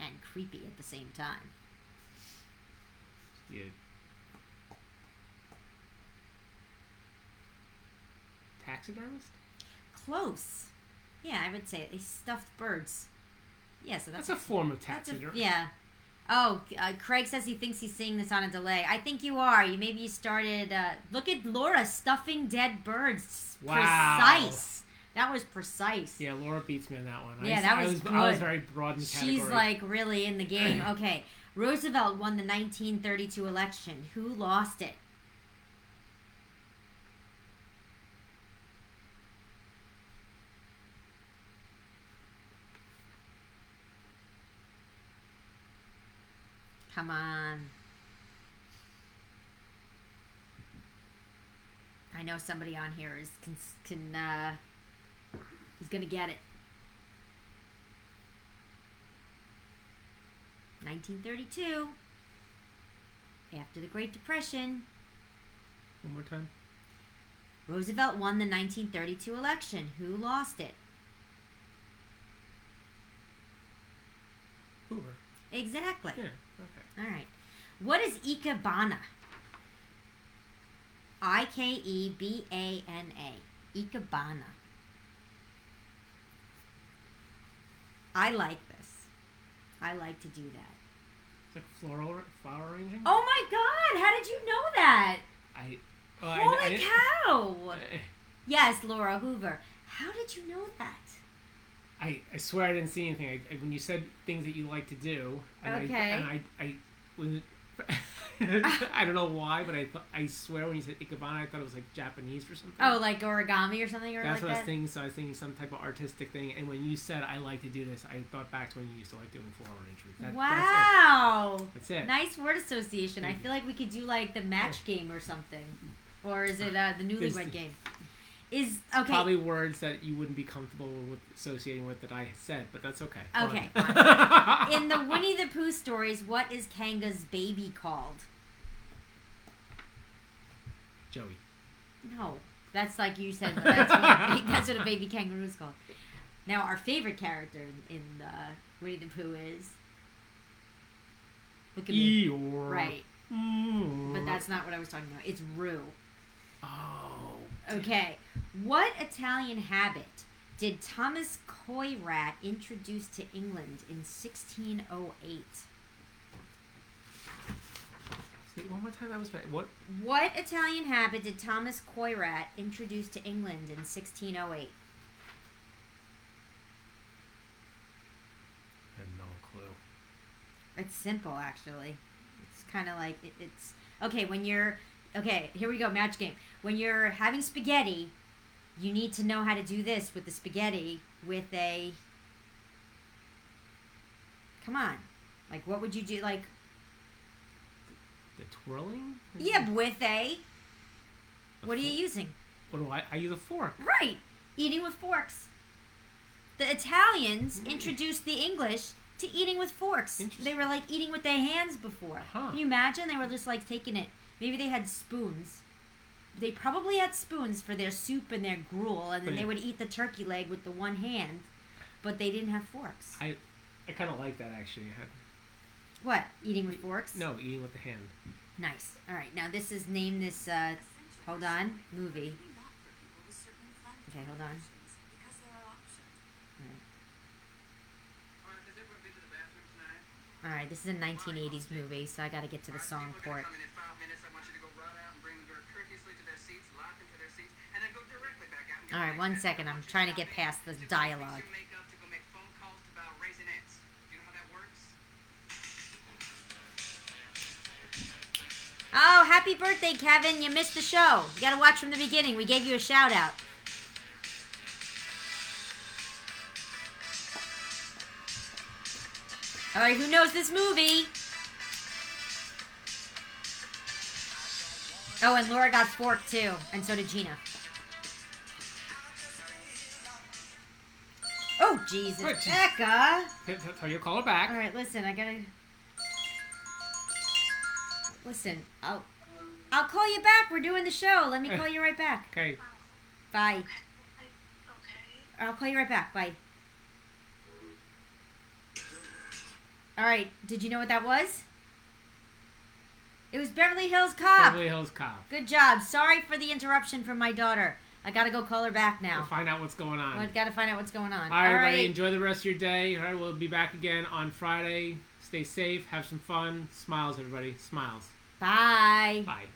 and 0.01 0.13
creepy 0.33 0.63
at 0.67 0.77
the 0.77 0.83
same 0.83 1.09
time. 1.17 1.39
Yeah. 3.49 3.63
Taxidermist? 8.65 9.29
Close. 10.05 10.65
Yeah, 11.23 11.43
I 11.47 11.53
would 11.53 11.69
say 11.69 11.89
they 11.91 11.99
stuffed 11.99 12.49
birds. 12.59 13.07
Yeah, 13.87 13.99
so 13.99 14.11
that's, 14.11 14.27
That's 14.27 14.41
a 14.41 14.45
form 14.45 14.71
of 14.73 14.81
taxidermy. 14.81 15.41
yeah. 15.41 15.69
Oh, 16.29 16.61
uh, 16.77 16.93
Craig 16.99 17.27
says 17.29 17.45
he 17.45 17.55
thinks 17.55 17.79
he's 17.79 17.95
seeing 17.95 18.19
this 18.19 18.33
on 18.33 18.43
a 18.43 18.51
delay. 18.51 18.85
I 18.89 18.99
think 18.99 19.23
you 19.23 19.39
are. 19.39 19.65
You 19.65 19.79
maybe 19.79 20.01
you 20.01 20.09
started. 20.09 20.73
Uh, 20.73 20.91
look 21.13 21.29
at 21.29 21.47
Laura 21.47 21.87
stuffing 21.87 22.49
dead 22.49 22.83
birds. 22.83 23.57
Wow. 23.63 23.77
Precise. 24.19 24.83
That 25.15 25.33
was 25.33 25.45
precise. 25.45 26.17
Yeah, 26.19 26.33
Laura 26.35 26.61
beats 26.61 26.91
me 26.91 26.99
on 26.99 27.05
that 27.05 27.25
one. 27.25 27.37
Yeah, 27.47 27.59
I, 27.59 27.63
that 27.63 27.79
I 27.79 27.85
was 27.85 27.93
was 28.03 28.13
I 28.13 28.31
was 28.31 28.39
very 28.39 28.59
broad 28.59 28.95
in 28.95 29.01
the 29.01 29.07
category. 29.07 29.37
She's 29.37 29.49
like 29.49 29.81
really 29.83 30.27
in 30.27 30.37
the 30.37 30.45
game. 30.45 30.83
Okay. 30.89 31.23
Roosevelt 31.55 32.17
won 32.19 32.37
the 32.37 32.43
1932 32.43 33.47
election. 33.47 34.05
Who 34.15 34.29
lost 34.29 34.83
it? 34.83 34.93
Come 46.97 47.11
on. 47.11 47.61
I 52.19 52.23
know 52.23 52.39
somebody 52.39 52.75
on 52.75 52.93
here 52.97 53.19
is 53.21 53.29
can 53.43 53.55
can 53.85 54.15
uh 54.17 54.57
is 55.83 55.89
gonna 55.89 56.07
get 56.07 56.31
it. 56.31 56.39
1932. 60.85 61.89
After 63.61 63.81
the 63.81 63.87
Great 63.89 64.15
Depression, 64.15 64.85
one 66.03 66.15
more 66.15 66.23
time. 66.23 66.49
Roosevelt 67.69 68.17
won 68.17 68.39
the 68.39 68.49
1932 68.49 69.35
election. 69.35 69.91
Who 69.99 70.17
lost 70.17 70.61
it? 70.61 70.73
Hoover. 74.89 75.17
Exactly. 75.53 76.13
Yeah. 76.17 76.29
All 76.99 77.05
right. 77.05 77.27
What 77.81 78.01
is 78.01 78.19
Ikebana? 78.19 78.97
I 81.21 81.47
K 81.47 81.65
E 81.85 82.15
B 82.17 82.45
A 82.53 82.83
N 82.89 83.13
A. 83.19 83.79
Ikebana. 83.79 84.45
I 88.15 88.31
like 88.31 88.59
this. 88.69 88.89
I 89.83 89.95
like 89.95 90.21
to 90.21 90.29
do 90.29 90.43
that. 90.43 90.75
It's 91.47 91.57
like 91.57 91.65
floral 91.81 92.21
flower 92.43 92.73
arranging. 92.73 93.03
Oh 93.05 93.23
my 93.25 93.51
god, 93.51 94.01
how 94.03 94.17
did 94.17 94.27
you 94.27 94.39
know 94.47 94.63
that? 94.75 95.19
I. 95.55 95.79
Oh, 96.23 96.29
I- 96.29 96.39
Holy 96.41 96.57
I, 96.59 96.69
didn't- 96.71 96.87
cow! 97.27 97.57
I, 97.73 97.77
Yes, 98.49 98.85
Laura 98.85 99.19
Hoover. 99.19 99.61
How 99.87 100.13
did 100.13 100.35
you 100.37 100.47
know 100.49 100.65
that? 100.79 100.99
I, 102.01 102.21
I 102.33 102.37
swear 102.37 102.67
I 102.67 102.73
didn't 102.73 102.91
see 102.91 103.07
anything. 103.07 103.27
I, 103.29 103.55
I- 103.55 103.59
when 103.59 103.73
you 103.73 103.79
said 103.79 104.05
things 104.27 104.45
that 104.45 104.55
you 104.57 104.69
like 104.69 104.89
to 104.89 104.95
do, 104.95 105.41
and 105.65 105.85
Okay. 105.85 105.95
I, 105.95 106.09
and 106.09 106.25
I, 106.25 106.41
I, 106.61 106.75
when, 107.17 107.43
I 108.95 109.05
don't 109.05 109.15
know 109.15 109.27
why, 109.27 109.65
but 109.65 109.75
I, 109.75 109.87
I 110.15 110.27
swear 110.27 110.67
when 110.67 110.77
you 110.77 110.83
said 110.83 110.97
ikebana, 111.01 111.43
I 111.43 111.47
thought 111.47 111.61
it 111.61 111.65
was 111.65 111.75
like 111.75 111.91
Japanese 111.95 112.45
or 112.51 112.55
something. 112.55 112.75
Oh, 112.81 112.99
like 113.01 113.21
origami 113.21 113.83
or 113.85 113.89
something 113.89 114.15
or 114.15 114.23
That's 114.23 114.43
like 114.43 114.51
what 114.51 114.57
I 114.57 114.59
was 114.59 114.67
thinking. 114.67 114.87
So 114.87 115.01
I 115.01 115.05
was 115.05 115.15
thinking 115.15 115.35
some 115.35 115.55
type 115.55 115.73
of 115.73 115.81
artistic 115.81 116.33
thing. 116.33 116.55
And 116.57 116.69
when 116.69 116.85
you 116.85 116.97
said 116.97 117.23
I 117.23 117.39
like 117.39 117.63
to 117.63 117.69
do 117.69 117.85
this, 117.87 118.05
I 118.11 118.23
thought 118.31 118.51
back 118.51 118.71
to 118.75 118.79
when 118.79 118.89
you 118.91 118.97
used 118.99 119.11
to 119.11 119.17
like 119.17 119.31
doing 119.33 119.51
floral 119.57 119.75
arrangement. 119.85 120.21
That, 120.21 120.35
wow. 120.35 121.57
That's 121.59 121.65
it. 121.67 121.73
That's 121.75 121.91
it. 121.91 122.07
Nice 122.07 122.39
word 122.39 122.57
association. 122.59 123.25
I 123.25 123.31
you. 123.31 123.37
feel 123.39 123.51
like 123.51 123.67
we 123.67 123.73
could 123.73 123.91
do 123.91 124.03
like 124.03 124.35
the 124.35 124.43
match 124.43 124.85
game 124.85 125.11
or 125.11 125.21
something. 125.21 125.65
Or 126.25 126.45
is 126.45 126.61
it 126.61 126.75
uh, 126.75 126.93
the 126.99 127.05
newlywed 127.05 127.53
game? 127.53 127.75
Is 128.51 128.79
okay. 128.97 129.13
Probably 129.13 129.35
words 129.35 129.81
that 129.81 130.05
you 130.05 130.15
wouldn't 130.17 130.37
be 130.37 130.45
comfortable 130.45 130.87
with 131.11 131.19
associating 131.35 131.85
with 131.85 132.01
that 132.03 132.13
I 132.13 132.29
said, 132.41 132.67
but 132.73 132.81
that's 132.81 133.03
okay. 133.03 133.21
Okay. 133.43 133.71
In 134.77 134.87
the 134.89 135.05
Winnie 135.09 135.37
the 135.37 135.49
Pooh 135.53 135.73
stories, 135.73 136.23
what 136.23 136.51
is 136.53 136.67
Kanga's 136.69 137.25
baby 137.25 137.73
called? 137.75 138.15
Joey. 141.11 141.37
No, 142.17 142.35
that's 142.73 142.99
like 143.01 143.19
you 143.19 143.33
said. 143.33 143.57
That's 143.57 143.91
what, 143.91 144.01
that's 144.47 144.69
what 144.69 144.77
a 144.81 144.85
baby 144.85 145.07
kangaroo 145.07 145.45
is 145.45 145.57
called. 145.57 145.73
Now, 146.47 146.61
our 146.63 146.77
favorite 146.77 147.17
character 147.17 147.59
in, 147.89 147.97
in 147.97 148.23
uh, 148.25 148.51
Winnie 148.81 148.97
the 148.99 149.07
Pooh 149.07 149.35
is. 149.35 149.71
Look 151.77 151.89
at 151.89 151.95
me. 151.95 152.27
Eeyore. 152.29 152.71
Right, 152.71 153.05
Mm. 153.33 154.13
but 154.13 154.25
that's 154.25 154.49
not 154.49 154.65
what 154.65 154.73
I 154.73 154.79
was 154.79 154.89
talking 154.89 155.09
about. 155.11 155.27
It's 155.27 155.43
Roo. 155.57 155.81
Oh. 156.63 157.39
Okay, 157.73 158.17
what 158.63 158.93
Italian 159.01 159.59
habit 159.59 160.25
did 160.57 160.81
Thomas 160.81 161.41
Coryat 161.49 162.37
introduce 162.41 163.09
to 163.09 163.23
England 163.35 163.83
in 163.89 163.97
1608? 163.97 165.45
Say 168.55 168.63
it 168.63 168.71
one 168.71 168.83
more 168.83 168.93
time. 168.93 169.09
That 169.11 169.19
was 169.19 169.31
bad. 169.31 169.51
What? 169.51 169.67
What 170.03 170.31
Italian 170.37 170.85
habit 170.85 171.25
did 171.25 171.41
Thomas 171.41 171.81
Coryat 171.81 172.47
introduce 172.57 173.09
to 173.09 173.25
England 173.25 173.69
in 173.69 173.79
1608? 173.79 174.39
I 174.39 174.69
have 179.01 179.09
no 179.19 179.25
clue. 179.51 179.75
It's 180.77 180.95
simple, 180.95 181.33
actually. 181.33 181.97
It's 182.51 182.63
kind 182.73 182.89
of 182.89 182.97
like 182.97 183.19
it, 183.25 183.33
it's 183.41 183.75
okay 184.03 184.25
when 184.25 184.45
you're 184.45 184.79
okay. 185.17 185.51
Here 185.55 185.69
we 185.69 185.79
go, 185.79 185.91
match 185.91 186.19
game. 186.19 186.35
When 186.63 186.77
you're 186.77 187.11
having 187.11 187.43
spaghetti, 187.43 188.11
you 188.81 188.93
need 188.93 189.13
to 189.15 189.25
know 189.25 189.43
how 189.45 189.55
to 189.55 189.63
do 189.63 189.83
this 189.83 190.13
with 190.15 190.25
the 190.25 190.31
spaghetti 190.31 191.01
with 191.27 191.45
a. 191.53 191.93
Come 194.65 194.77
on, 194.77 194.97
like 195.51 195.67
what 195.67 195.81
would 195.81 195.95
you 195.95 196.03
do? 196.03 196.21
Like 196.23 196.43
The 198.39 198.45
twirling? 198.65 199.17
yeah, 199.39 199.69
with 199.71 200.01
a. 200.03 200.39
What 201.65 201.79
are 201.79 201.81
you 201.81 201.91
using? 201.91 202.33
What 202.71 202.81
do 202.81 202.91
I? 202.91 203.03
I 203.13 203.17
use 203.17 203.33
a 203.33 203.37
fork. 203.37 203.75
Right, 203.79 204.19
eating 204.57 204.83
with 204.83 204.95
forks. 204.95 205.49
The 206.59 206.71
Italians 206.71 207.61
Mm. 207.61 207.71
introduced 207.73 208.25
the 208.25 208.33
English 208.35 208.91
to 209.19 209.31
eating 209.33 209.59
with 209.59 209.71
forks. 209.71 210.21
They 210.41 210.55
were 210.55 210.65
like 210.65 210.83
eating 210.89 211.11
with 211.13 211.23
their 211.23 211.39
hands 211.39 211.77
before. 211.77 212.23
Huh. 212.33 212.51
Can 212.51 212.59
you 212.59 212.67
imagine? 212.67 213.09
They 213.09 213.17
were 213.17 213.27
just 213.27 213.47
like 213.47 213.69
taking 213.69 213.97
it. 213.97 214.09
Maybe 214.41 214.57
they 214.57 214.69
had 214.69 214.89
spoons. 214.89 215.63
They 216.39 216.51
probably 216.51 216.99
had 216.99 217.15
spoons 217.15 217.63
for 217.63 217.75
their 217.75 217.91
soup 217.91 218.31
and 218.31 218.45
their 218.45 218.59
gruel, 218.71 219.11
and 219.11 219.27
then 219.27 219.37
they 219.37 219.45
would 219.45 219.59
eat 219.59 219.79
the 219.79 219.87
turkey 219.87 220.25
leg 220.25 220.49
with 220.51 220.65
the 220.65 220.71
one 220.71 220.97
hand, 220.97 221.41
but 222.03 222.19
they 222.19 222.31
didn't 222.31 222.51
have 222.51 222.65
forks. 222.65 223.17
I, 223.21 223.37
I 223.89 223.93
kind 223.93 224.11
of 224.11 224.19
like 224.19 224.37
that 224.39 224.51
actually. 224.53 224.87
What? 226.03 226.25
Eating 226.45 226.67
with 226.67 226.77
forks? 226.77 227.15
no, 227.17 227.37
eating 227.41 227.63
with 227.63 227.73
the 227.73 227.79
hand. 227.79 228.09
Nice. 228.59 228.93
All 229.09 229.15
right. 229.15 229.35
Now 229.35 229.49
this 229.51 229.71
is 229.73 229.87
name 229.89 230.21
this. 230.21 230.49
Uh, 230.49 230.75
hold 231.27 231.43
on. 231.43 231.81
Movie. 231.93 232.35
Okay, 234.09 234.25
hold 234.27 234.41
on. 234.41 234.57
All 240.45 240.51
right. 240.53 240.69
This 240.69 240.87
is 240.87 240.95
a 240.95 240.99
1980s 240.99 241.71
movie, 241.71 242.07
so 242.07 242.23
I 242.23 242.29
got 242.29 242.43
to 242.43 242.49
get 242.49 242.63
to 242.65 242.73
the 242.73 242.79
song 242.79 243.15
port. 243.25 243.45
All 248.93 249.01
right, 249.01 249.19
one 249.19 249.37
second. 249.37 249.69
I'm 249.69 249.83
trying 249.87 250.09
to 250.09 250.15
get 250.15 250.29
past 250.31 250.65
the 250.65 250.75
dialogue. 250.89 251.43
Oh, 258.99 259.25
happy 259.25 259.55
birthday, 259.55 259.93
Kevin. 259.93 260.43
You 260.43 260.51
missed 260.51 260.75
the 260.75 260.81
show. 260.81 261.25
You 261.35 261.41
got 261.43 261.51
to 261.51 261.61
watch 261.61 261.75
from 261.75 261.91
the 261.91 261.99
beginning. 261.99 262.35
We 262.35 262.47
gave 262.47 262.65
you 262.65 262.77
a 262.77 262.79
shout 262.79 263.13
out. 263.13 263.33
All 269.75 269.83
right, 269.83 269.95
who 269.95 270.11
knows 270.11 270.33
this 270.33 270.51
movie? 270.51 271.05
Oh, 275.23 275.37
and 275.37 275.51
Laura 275.51 275.71
got 275.71 275.87
forked 275.87 276.31
too, 276.31 276.53
and 276.73 276.83
so 276.83 276.97
did 276.97 277.09
Gina. 277.09 277.37
Jesus. 281.89 282.23
What? 282.23 282.45
Becca! 282.45 283.25
Okay, 283.43 283.59
so- 283.59 283.73
So 283.81 283.87
you 283.87 283.99
call 283.99 284.17
her 284.17 284.23
back. 284.23 284.51
All 284.51 284.57
right, 284.57 284.75
listen, 284.75 285.05
I 285.05 285.13
gotta. 285.13 285.39
Listen, 288.25 288.65
I'll, 288.83 289.05
I'll 289.71 289.85
call 289.89 290.13
you 290.13 290.21
back. 290.21 290.51
We're 290.51 290.61
doing 290.61 290.85
the 290.85 290.91
show. 290.91 291.29
Let 291.31 291.41
me 291.43 291.51
eh. 291.51 291.57
call 291.57 291.69
you 291.69 291.81
right 291.81 291.97
back. 291.97 292.29
Okay. 292.33 292.57
Bye. 293.33 293.63
Okay. 293.63 293.65
I'll 295.39 295.53
call 295.53 295.69
you 295.69 295.77
right 295.77 295.89
back. 295.89 296.13
Bye. 296.13 296.33
All 299.97 300.05
right. 300.05 300.31
Did 300.47 300.63
you 300.63 300.71
know 300.71 300.81
what 300.81 300.89
that 300.89 301.05
was? 301.05 301.45
It 303.33 303.39
was 303.39 303.49
Beverly 303.51 303.89
Hills 303.89 304.15
Cop. 304.15 304.53
Beverly 304.53 304.69
Hills 304.69 304.91
Cop. 304.91 305.29
Good 305.31 305.47
job. 305.47 305.83
Sorry 305.83 306.21
for 306.23 306.37
the 306.37 306.51
interruption 306.51 307.05
from 307.05 307.19
my 307.19 307.33
daughter. 307.33 307.79
I 308.07 308.13
gotta 308.13 308.31
go 308.31 308.43
call 308.43 308.63
her 308.63 308.71
back 308.71 309.01
We'll 309.03 309.11
now. 309.11 309.25
find 309.25 309.49
out 309.49 309.61
what's 309.61 309.75
going 309.75 309.99
on. 309.99 310.17
I 310.19 310.27
gotta 310.27 310.53
find 310.53 310.71
out 310.71 310.77
what's 310.77 310.93
going 310.93 311.13
on. 311.13 311.33
All 311.33 311.39
right, 311.39 311.55
everybody. 311.55 311.87
Enjoy 311.87 312.13
the 312.13 312.21
rest 312.21 312.41
of 312.41 312.45
your 312.45 312.55
day. 312.55 312.97
All 312.97 313.03
right, 313.03 313.19
we'll 313.19 313.33
be 313.33 313.49
back 313.49 313.75
again 313.75 314.07
on 314.07 314.31
Friday. 314.31 314.99
Stay 315.21 315.43
safe. 315.43 315.87
Have 315.89 316.07
some 316.07 316.21
fun. 316.21 316.69
Smiles, 316.71 317.19
everybody. 317.19 317.57
Smiles. 317.59 318.05
Bye. 318.39 319.25
Bye. 319.27 319.47